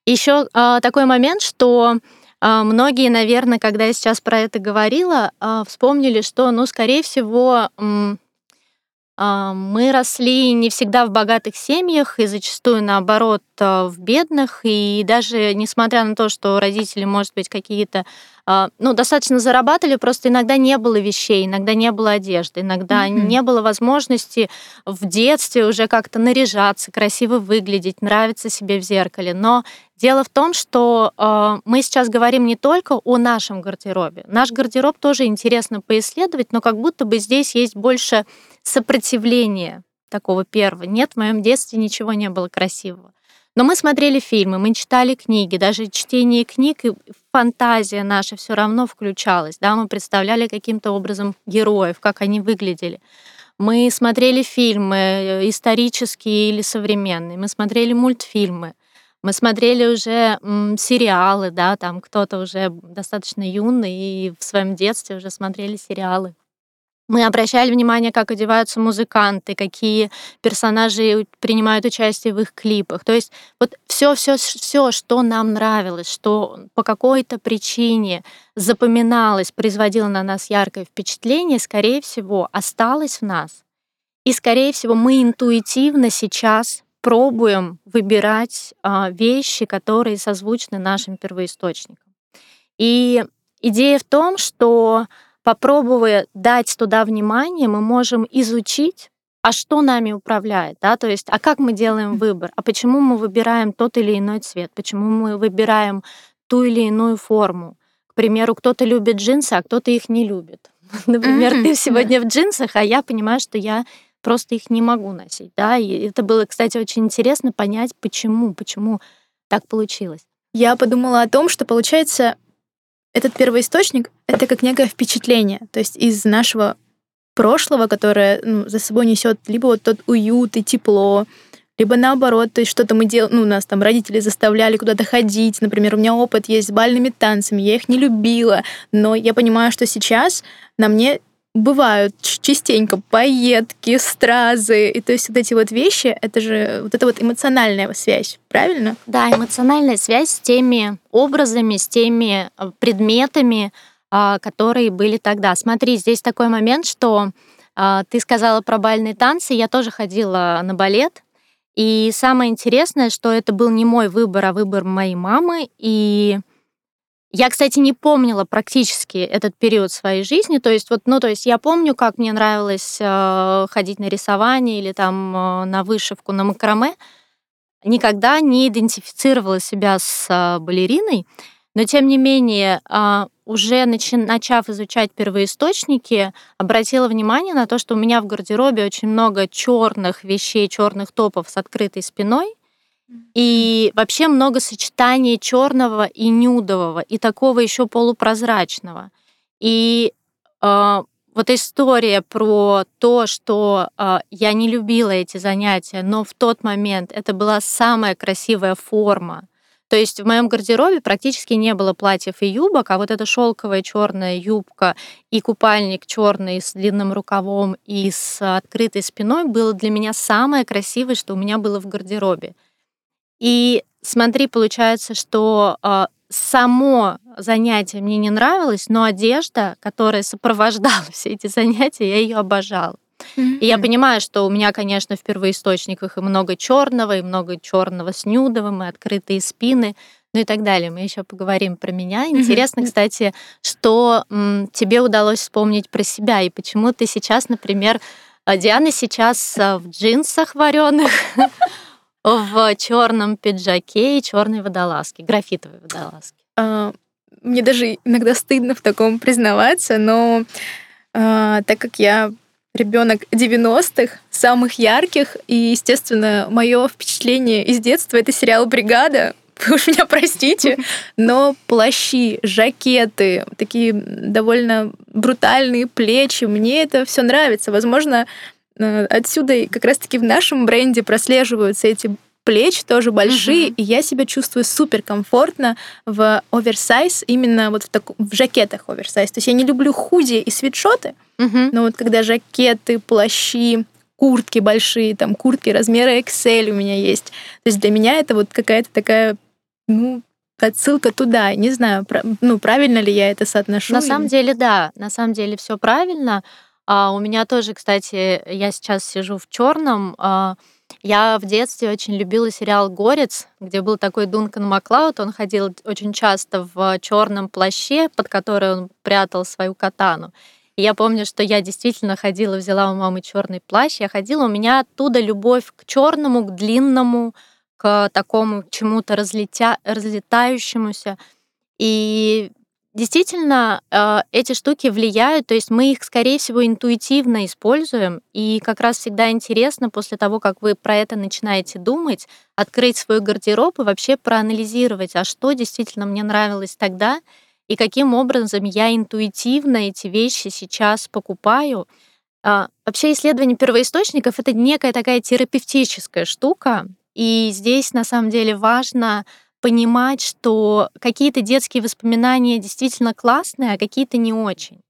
Еще 0.04 0.42
э, 0.42 0.46
а, 0.52 0.80
такой 0.80 1.04
момент, 1.04 1.42
что 1.42 1.96
э, 2.40 2.62
многие, 2.62 3.08
наверное, 3.08 3.58
когда 3.58 3.84
я 3.84 3.92
сейчас 3.92 4.20
про 4.20 4.40
это 4.40 4.58
говорила, 4.58 5.32
э, 5.40 5.64
вспомнили, 5.66 6.20
что, 6.22 6.50
ну, 6.50 6.66
скорее 6.66 7.02
всего, 7.02 7.68
э, 7.76 8.16
мы 9.20 9.90
росли 9.90 10.52
не 10.52 10.70
всегда 10.70 11.04
в 11.04 11.10
богатых 11.10 11.56
семьях 11.56 12.20
и 12.20 12.26
зачастую 12.26 12.84
наоборот 12.84 13.42
в 13.58 13.94
бедных. 13.98 14.60
И 14.62 15.02
даже 15.04 15.54
несмотря 15.54 16.04
на 16.04 16.14
то, 16.14 16.28
что 16.28 16.60
родители, 16.60 17.04
может 17.04 17.34
быть, 17.34 17.48
какие-то 17.48 17.98
а, 17.98 18.04
ну, 18.78 18.94
достаточно 18.94 19.38
зарабатывали, 19.38 19.96
просто 19.96 20.30
иногда 20.30 20.56
не 20.56 20.78
было 20.78 20.98
вещей, 20.98 21.44
иногда 21.44 21.74
не 21.74 21.92
было 21.92 22.12
одежды, 22.12 22.60
иногда 22.60 23.06
mm-hmm. 23.06 23.26
не 23.26 23.42
было 23.42 23.60
возможности 23.60 24.48
в 24.86 25.04
детстве 25.04 25.66
уже 25.66 25.86
как-то 25.86 26.18
наряжаться, 26.18 26.90
красиво 26.90 27.40
выглядеть, 27.40 28.00
нравиться 28.00 28.48
себе 28.48 28.78
в 28.78 28.82
зеркале. 28.82 29.34
Но 29.34 29.64
дело 29.98 30.24
в 30.24 30.30
том, 30.30 30.54
что 30.54 31.12
э, 31.18 31.60
мы 31.66 31.82
сейчас 31.82 32.08
говорим 32.08 32.46
не 32.46 32.56
только 32.56 32.94
о 32.94 33.18
нашем 33.18 33.60
гардеробе. 33.60 34.24
Наш 34.26 34.50
гардероб 34.50 34.96
тоже 34.98 35.26
интересно 35.26 35.82
поисследовать, 35.82 36.50
но 36.50 36.62
как 36.62 36.78
будто 36.78 37.04
бы 37.04 37.18
здесь 37.18 37.54
есть 37.54 37.76
больше 37.76 38.24
сопротивления 38.62 39.82
такого 40.08 40.46
первого. 40.46 40.84
Нет, 40.84 41.12
в 41.12 41.16
моем 41.18 41.42
детстве 41.42 41.78
ничего 41.78 42.14
не 42.14 42.30
было 42.30 42.48
красивого. 42.48 43.12
Но 43.58 43.64
мы 43.64 43.74
смотрели 43.74 44.20
фильмы, 44.20 44.60
мы 44.60 44.72
читали 44.72 45.16
книги, 45.16 45.56
даже 45.56 45.88
чтение 45.88 46.44
книг 46.44 46.84
и 46.84 46.92
фантазия 47.32 48.04
наша 48.04 48.36
все 48.36 48.54
равно 48.54 48.86
включалась. 48.86 49.58
Да? 49.58 49.74
Мы 49.74 49.88
представляли 49.88 50.46
каким-то 50.46 50.92
образом 50.92 51.34
героев, 51.44 51.98
как 51.98 52.20
они 52.20 52.40
выглядели. 52.40 53.00
Мы 53.58 53.90
смотрели 53.90 54.44
фильмы 54.44 54.96
э, 54.96 55.48
исторические 55.48 56.50
или 56.50 56.62
современные, 56.62 57.36
мы 57.36 57.48
смотрели 57.48 57.94
мультфильмы, 57.94 58.74
мы 59.24 59.32
смотрели 59.32 59.86
уже 59.86 60.38
м, 60.40 60.78
сериалы, 60.78 61.50
да, 61.50 61.74
там 61.76 62.00
кто-то 62.00 62.38
уже 62.38 62.70
достаточно 62.70 63.42
юный 63.42 63.92
и 63.92 64.34
в 64.38 64.44
своем 64.44 64.76
детстве 64.76 65.16
уже 65.16 65.30
смотрели 65.30 65.74
сериалы. 65.74 66.36
Мы 67.08 67.24
обращали 67.24 67.70
внимание, 67.70 68.12
как 68.12 68.30
одеваются 68.30 68.80
музыканты, 68.80 69.54
какие 69.54 70.10
персонажи 70.42 71.26
принимают 71.40 71.86
участие 71.86 72.34
в 72.34 72.40
их 72.40 72.52
клипах. 72.52 73.02
То 73.02 73.12
есть 73.12 73.32
вот 73.58 73.76
все, 73.86 74.14
все, 74.14 74.36
все, 74.36 74.92
что 74.92 75.22
нам 75.22 75.54
нравилось, 75.54 76.10
что 76.10 76.58
по 76.74 76.82
какой-то 76.82 77.38
причине 77.38 78.22
запоминалось, 78.54 79.52
производило 79.52 80.08
на 80.08 80.22
нас 80.22 80.50
яркое 80.50 80.84
впечатление, 80.84 81.58
скорее 81.58 82.02
всего, 82.02 82.48
осталось 82.52 83.22
в 83.22 83.22
нас. 83.22 83.64
И, 84.24 84.32
скорее 84.34 84.74
всего, 84.74 84.94
мы 84.94 85.22
интуитивно 85.22 86.10
сейчас 86.10 86.84
пробуем 87.00 87.78
выбирать 87.86 88.74
а, 88.82 89.08
вещи, 89.10 89.64
которые 89.64 90.18
созвучны 90.18 90.78
нашим 90.78 91.16
первоисточникам. 91.16 92.04
И 92.76 93.24
идея 93.62 93.98
в 93.98 94.04
том, 94.04 94.36
что 94.36 95.06
попробуя 95.48 96.26
дать 96.34 96.76
туда 96.76 97.06
внимание, 97.06 97.68
мы 97.68 97.80
можем 97.80 98.26
изучить, 98.30 99.10
а 99.40 99.50
что 99.52 99.80
нами 99.80 100.12
управляет, 100.12 100.76
да, 100.82 100.98
то 100.98 101.08
есть, 101.08 101.26
а 101.30 101.38
как 101.38 101.58
мы 101.58 101.72
делаем 101.72 102.18
выбор, 102.18 102.50
а 102.54 102.60
почему 102.60 103.00
мы 103.00 103.16
выбираем 103.16 103.72
тот 103.72 103.96
или 103.96 104.18
иной 104.18 104.40
цвет, 104.40 104.70
почему 104.74 105.08
мы 105.08 105.38
выбираем 105.38 106.02
ту 106.48 106.64
или 106.64 106.82
иную 106.82 107.16
форму. 107.16 107.78
К 108.08 108.14
примеру, 108.14 108.54
кто-то 108.56 108.84
любит 108.84 109.16
джинсы, 109.16 109.54
а 109.54 109.62
кто-то 109.62 109.90
их 109.90 110.10
не 110.10 110.28
любит. 110.28 110.70
Например, 111.06 111.52
ты 111.52 111.74
сегодня 111.74 112.20
в 112.20 112.26
джинсах, 112.26 112.76
а 112.76 112.84
я 112.84 113.00
понимаю, 113.00 113.40
что 113.40 113.56
я 113.56 113.86
просто 114.20 114.54
их 114.54 114.68
не 114.68 114.82
могу 114.82 115.12
носить, 115.12 115.52
да, 115.56 115.78
и 115.78 116.08
это 116.08 116.22
было, 116.22 116.44
кстати, 116.44 116.76
очень 116.76 117.06
интересно 117.06 117.52
понять, 117.52 117.92
почему, 118.02 118.52
почему 118.52 119.00
так 119.48 119.66
получилось. 119.66 120.26
Я 120.52 120.76
подумала 120.76 121.22
о 121.22 121.28
том, 121.28 121.48
что, 121.48 121.64
получается, 121.64 122.36
этот 123.14 123.34
первоисточник— 123.34 124.10
это 124.26 124.46
как 124.46 124.62
некое 124.62 124.86
впечатление, 124.86 125.60
то 125.70 125.78
есть 125.78 125.96
из 125.96 126.24
нашего 126.24 126.76
прошлого, 127.34 127.86
которое 127.86 128.40
ну, 128.44 128.68
за 128.68 128.78
собой 128.78 129.06
несет 129.06 129.38
либо 129.46 129.66
вот 129.66 129.82
тот 129.82 130.00
уют 130.06 130.56
и 130.56 130.64
тепло, 130.64 131.26
либо 131.78 131.96
наоборот, 131.96 132.52
то 132.52 132.60
есть 132.60 132.70
что-то 132.70 132.96
мы 132.96 133.04
делали, 133.04 133.34
ну, 133.34 133.44
нас 133.44 133.64
там 133.64 133.80
родители 133.82 134.18
заставляли 134.18 134.76
куда-то 134.76 135.04
ходить. 135.04 135.60
Например, 135.60 135.94
у 135.94 135.98
меня 135.98 136.12
опыт 136.14 136.48
есть 136.48 136.68
с 136.68 136.72
бальными 136.72 137.12
танцами, 137.16 137.62
я 137.62 137.76
их 137.76 137.88
не 137.88 137.96
любила, 137.96 138.64
но 138.90 139.14
я 139.14 139.32
понимаю, 139.32 139.70
что 139.70 139.86
сейчас 139.86 140.42
на 140.76 140.88
мне 140.88 141.20
бывают 141.54 142.14
частенько 142.20 143.00
поедки, 143.10 143.96
стразы, 143.98 144.90
и 144.90 145.00
то 145.00 145.12
есть 145.12 145.28
вот 145.28 145.38
эти 145.38 145.54
вот 145.54 145.70
вещи, 145.70 146.16
это 146.20 146.40
же 146.40 146.80
вот 146.82 146.94
эта 146.94 147.06
вот 147.06 147.22
эмоциональная 147.22 147.92
связь, 147.94 148.38
правильно? 148.48 148.96
Да, 149.06 149.30
эмоциональная 149.30 149.96
связь 149.96 150.30
с 150.30 150.40
теми 150.40 150.98
образами, 151.10 151.76
с 151.76 151.88
теми 151.88 152.50
э, 152.56 152.70
предметами, 152.78 153.72
а, 154.10 154.38
которые 154.38 154.90
были 154.90 155.18
тогда. 155.18 155.54
Смотри, 155.54 155.96
здесь 155.96 156.22
такой 156.22 156.48
момент, 156.48 156.86
что 156.86 157.30
а, 157.74 158.04
ты 158.08 158.20
сказала 158.20 158.60
про 158.60 158.78
бальные 158.78 159.14
танцы, 159.14 159.54
я 159.54 159.68
тоже 159.68 159.90
ходила 159.90 160.60
на 160.62 160.74
балет, 160.74 161.22
и 161.76 162.10
самое 162.12 162.50
интересное, 162.50 163.10
что 163.10 163.30
это 163.30 163.52
был 163.52 163.70
не 163.70 163.84
мой 163.84 164.08
выбор, 164.08 164.46
а 164.46 164.52
выбор 164.52 164.82
моей 164.84 165.14
мамы, 165.14 165.68
и 165.78 166.40
я, 167.30 167.50
кстати, 167.50 167.78
не 167.78 167.92
помнила 167.92 168.44
практически 168.44 169.18
этот 169.18 169.54
период 169.56 169.92
своей 169.92 170.24
жизни. 170.24 170.58
То 170.58 170.70
есть, 170.70 170.88
вот, 170.88 171.02
ну, 171.06 171.20
то 171.20 171.28
есть 171.28 171.44
я 171.44 171.58
помню, 171.58 171.94
как 171.94 172.16
мне 172.16 172.32
нравилось 172.32 172.98
э, 173.00 173.66
ходить 173.70 173.98
на 173.98 174.08
рисование 174.08 174.80
или 174.80 174.92
там 174.92 175.36
э, 175.36 175.64
на 175.66 175.84
вышивку, 175.84 176.32
на 176.32 176.44
макраме. 176.44 176.94
Никогда 177.84 178.40
не 178.40 178.68
идентифицировала 178.68 179.60
себя 179.60 179.98
с 179.98 180.26
э, 180.30 180.58
балериной, 180.58 181.26
но 181.74 181.84
тем 181.84 182.06
не 182.06 182.16
менее, 182.16 182.80
э, 182.88 183.26
уже 183.44 183.82
начи- 183.84 184.16
начав 184.16 184.70
изучать 184.70 185.12
первоисточники, 185.12 186.32
обратила 186.56 187.08
внимание 187.08 187.52
на 187.52 187.66
то, 187.66 187.78
что 187.78 187.94
у 187.94 187.98
меня 187.98 188.22
в 188.22 188.26
гардеробе 188.26 188.86
очень 188.86 189.08
много 189.08 189.48
черных 189.48 190.24
вещей, 190.24 190.66
черных 190.68 191.12
топов 191.12 191.50
с 191.50 191.58
открытой 191.58 192.02
спиной 192.02 192.57
и 193.34 193.92
вообще 193.94 194.28
много 194.28 194.60
сочетаний 194.60 195.38
черного 195.38 196.06
и 196.06 196.28
нюдового, 196.28 197.00
и 197.00 197.18
такого 197.18 197.60
еще 197.60 197.86
полупрозрачного. 197.86 199.10
И 199.60 200.12
э, 200.60 201.02
вот 201.34 201.50
история 201.50 202.22
про 202.22 202.84
то, 202.98 203.26
что 203.26 203.88
э, 203.96 204.18
я 204.30 204.52
не 204.52 204.68
любила 204.68 205.10
эти 205.10 205.38
занятия, 205.38 206.02
но 206.02 206.24
в 206.24 206.34
тот 206.34 206.64
момент 206.64 207.12
это 207.12 207.32
была 207.32 207.60
самая 207.60 208.14
красивая 208.14 208.74
форма. 208.74 209.48
То 209.88 209.96
есть 209.96 210.20
в 210.20 210.26
моем 210.26 210.48
гардеробе 210.48 211.00
практически 211.00 211.54
не 211.54 211.74
было 211.74 211.94
платьев 211.94 212.42
и 212.42 212.46
юбок, 212.46 212.90
а 212.90 212.98
вот 212.98 213.10
эта 213.10 213.24
шелковая 213.24 213.82
черная 213.82 214.36
юбка 214.36 214.96
и 215.30 215.40
купальник 215.40 216.04
черный 216.04 216.60
с 216.60 216.74
длинным 216.74 217.12
рукавом 217.14 217.76
и 217.86 218.10
с 218.10 218.38
открытой 218.56 219.02
спиной 219.02 219.44
было 219.44 219.72
для 219.72 219.88
меня 219.88 220.12
самое 220.12 220.66
красивое, 220.66 221.14
что 221.14 221.32
у 221.32 221.36
меня 221.36 221.56
было 221.56 221.80
в 221.80 221.86
гардеробе. 221.86 222.54
И 223.40 223.84
смотри, 224.02 224.46
получается, 224.46 225.14
что 225.14 225.78
э, 225.82 226.06
само 226.28 227.18
занятие 227.36 228.00
мне 228.00 228.16
не 228.16 228.30
нравилось, 228.30 228.88
но 228.88 229.04
одежда, 229.04 229.76
которая 229.80 230.22
сопровождала 230.22 231.04
все 231.12 231.30
эти 231.30 231.46
занятия, 231.46 232.08
я 232.08 232.16
ее 232.16 232.36
обожала. 232.36 232.96
Mm-hmm. 233.36 233.58
И 233.58 233.66
я 233.66 233.78
понимаю, 233.78 234.20
что 234.20 234.46
у 234.46 234.50
меня, 234.50 234.72
конечно, 234.72 235.16
в 235.16 235.22
первоисточниках 235.22 236.16
и 236.16 236.20
много 236.20 236.56
черного, 236.56 237.18
и 237.18 237.22
много 237.22 237.58
черного 237.58 238.12
с 238.12 238.24
нюдовым, 238.24 238.82
и 238.82 238.86
открытые 238.86 239.40
спины, 239.40 239.96
ну 240.32 240.40
и 240.40 240.44
так 240.44 240.62
далее. 240.62 240.90
Мы 240.90 241.00
еще 241.00 241.24
поговорим 241.24 241.76
про 241.76 241.90
меня. 241.90 242.26
Интересно, 242.26 242.80
mm-hmm. 242.80 242.86
кстати, 242.86 243.34
что 243.62 244.24
м, 244.30 244.68
тебе 244.72 245.00
удалось 245.00 245.40
вспомнить 245.40 245.90
про 245.90 246.04
себя, 246.04 246.42
и 246.42 246.50
почему 246.50 246.92
ты 246.92 247.06
сейчас, 247.06 247.48
например, 247.48 248.00
а, 248.44 248.56
Диана 248.56 248.92
сейчас 248.92 249.56
а, 249.58 249.78
в 249.78 249.88
джинсах 249.88 250.54
вареных, 250.54 251.10
в 252.36 252.76
черном 252.76 253.36
пиджаке 253.36 254.18
и 254.18 254.22
черной 254.22 254.62
водолазке, 254.62 255.22
графитовой 255.22 255.78
водолазке. 255.80 256.44
А, 256.56 256.92
мне 257.42 257.62
даже 257.62 257.98
иногда 258.04 258.34
стыдно 258.34 258.74
в 258.74 258.80
таком 258.80 259.18
признаваться, 259.18 259.98
но 259.98 260.44
э, 261.14 261.60
так 261.64 261.78
как 261.78 261.98
я 261.98 262.30
ребенок 262.74 263.22
90-х, 263.32 264.18
самых 264.30 264.74
ярких, 264.74 265.36
и, 265.46 265.54
естественно, 265.54 266.46
мое 266.50 266.88
впечатление 266.88 267.64
из 267.64 267.80
детства 267.80 268.16
это 268.16 268.32
сериал 268.32 268.66
Бригада. 268.66 269.34
Вы 269.66 269.74
уж 269.74 269.88
меня 269.88 270.06
простите, 270.06 270.78
но 271.16 271.56
плащи, 271.66 272.38
жакеты, 272.42 273.44
такие 273.56 273.92
довольно 273.92 274.92
брутальные 275.08 275.86
плечи, 275.86 276.44
мне 276.44 276.82
это 276.82 277.04
все 277.04 277.22
нравится. 277.22 277.72
Возможно, 277.72 278.26
отсюда 278.78 279.66
как 279.66 279.84
раз-таки 279.84 280.18
в 280.18 280.22
нашем 280.22 280.66
бренде 280.66 281.02
прослеживаются 281.02 281.88
эти 281.88 282.10
плечи 282.44 282.82
тоже 282.82 283.12
большие, 283.12 283.66
угу. 283.66 283.74
и 283.76 283.82
я 283.82 284.00
себя 284.00 284.24
чувствую 284.24 284.64
супер 284.64 285.02
комфортно 285.02 285.76
в 286.06 286.42
оверсайз, 286.50 287.22
именно 287.26 287.70
вот 287.70 287.82
в, 287.82 287.88
так, 287.90 288.04
в 288.16 288.34
жакетах 288.34 288.84
оверсайз. 288.86 289.30
То 289.30 289.38
есть 289.38 289.48
я 289.48 289.52
не 289.52 289.64
люблю 289.64 289.92
худи 289.92 290.36
и 290.36 290.50
свитшоты, 290.50 291.14
угу. 291.38 291.68
но 291.72 291.82
вот 291.82 291.96
когда 291.96 292.22
жакеты, 292.22 293.00
плащи, 293.00 293.84
куртки 294.16 294.60
большие, 294.60 295.14
там 295.14 295.34
куртки 295.34 295.68
размера 295.68 296.18
XL 296.18 296.70
у 296.70 296.74
меня 296.74 296.96
есть. 296.96 297.26
То 297.26 297.66
есть 297.66 297.80
для 297.80 297.90
меня 297.90 298.14
это 298.14 298.34
вот 298.34 298.48
какая-то 298.50 298.88
такая, 298.92 299.36
ну, 299.86 300.22
отсылка 300.58 301.12
туда. 301.12 301.54
Не 301.54 301.70
знаю, 301.70 302.06
ну, 302.40 302.58
правильно 302.58 302.98
ли 302.98 303.12
я 303.12 303.30
это 303.30 303.44
соотношу. 303.44 303.92
На 303.92 304.00
самом 304.00 304.26
деле, 304.26 304.54
да. 304.54 304.90
На 304.96 305.10
самом 305.10 305.34
деле 305.34 305.56
все 305.56 305.78
правильно. 305.78 306.42
А 306.90 307.12
у 307.12 307.18
меня 307.18 307.44
тоже, 307.44 307.74
кстати, 307.74 308.42
я 308.50 308.72
сейчас 308.72 309.04
сижу 309.04 309.36
в 309.36 309.46
черном. 309.50 310.14
А, 310.16 310.54
я 311.02 311.38
в 311.38 311.44
детстве 311.44 311.90
очень 311.90 312.16
любила 312.16 312.50
сериал 312.50 312.88
«Горец», 312.88 313.46
где 313.60 313.82
был 313.82 313.98
такой 313.98 314.24
Дункан 314.24 314.64
Маклауд. 314.64 315.20
Он 315.20 315.30
ходил 315.30 315.76
очень 315.84 316.14
часто 316.14 316.66
в 316.74 316.98
черном 317.00 317.50
плаще, 317.50 318.08
под 318.08 318.30
который 318.30 318.72
он 318.72 318.88
прятал 319.02 319.44
свою 319.44 319.74
катану. 319.74 320.32
И 320.76 320.82
я 320.82 320.94
помню, 320.94 321.26
что 321.26 321.42
я 321.42 321.60
действительно 321.60 322.16
ходила, 322.16 322.56
взяла 322.56 322.90
у 322.90 322.94
мамы 322.94 323.20
черный 323.20 323.60
плащ. 323.60 324.00
Я 324.00 324.08
ходила, 324.08 324.46
у 324.46 324.48
меня 324.48 324.80
оттуда 324.80 325.20
любовь 325.20 325.70
к 325.76 325.84
черному, 325.84 326.42
к 326.46 326.54
длинному, 326.54 327.34
к 327.76 328.08
такому 328.14 328.64
чему-то 328.70 329.14
разлетя... 329.14 329.76
разлетающемуся. 329.84 331.18
И 331.78 332.50
Действительно, 332.98 333.80
э, 333.92 334.22
эти 334.32 334.54
штуки 334.54 334.88
влияют, 334.88 335.46
то 335.46 335.54
есть 335.54 335.70
мы 335.70 335.92
их, 335.92 336.02
скорее 336.02 336.36
всего, 336.40 336.66
интуитивно 336.66 337.44
используем, 337.44 338.22
и 338.32 338.58
как 338.58 338.80
раз 338.80 338.98
всегда 338.98 339.30
интересно 339.30 339.88
после 339.88 340.16
того, 340.16 340.40
как 340.40 340.62
вы 340.62 340.74
про 340.74 340.96
это 340.96 341.14
начинаете 341.14 341.78
думать, 341.78 342.26
открыть 342.56 342.96
свой 342.96 343.20
гардероб 343.20 343.78
и 343.78 343.84
вообще 343.84 344.16
проанализировать, 344.16 345.14
а 345.14 345.22
что 345.22 345.52
действительно 345.52 346.06
мне 346.06 346.24
нравилось 346.24 346.74
тогда, 346.74 347.20
и 347.68 347.76
каким 347.76 348.14
образом 348.14 348.64
я 348.64 348.92
интуитивно 348.92 349.76
эти 349.76 350.08
вещи 350.08 350.48
сейчас 350.48 351.06
покупаю. 351.06 351.86
А, 352.42 352.66
вообще 352.84 353.12
исследование 353.12 353.56
первоисточников— 353.56 354.38
это 354.40 354.52
некая 354.52 354.92
такая 354.92 355.20
терапевтическая 355.20 356.24
штука, 356.24 356.88
и 357.14 357.50
здесь 357.52 357.92
на 357.92 358.02
самом 358.02 358.30
деле 358.30 358.56
важно 358.56 359.24
понимать, 359.60 360.20
что 360.20 360.90
какие-то 361.00 361.40
детские 361.40 361.82
воспоминания 361.82 362.58
действительно 362.58 363.14
классные, 363.14 363.72
а 363.72 363.78
какие-то 363.78 364.16
не 364.16 364.32
очень. 364.32 364.80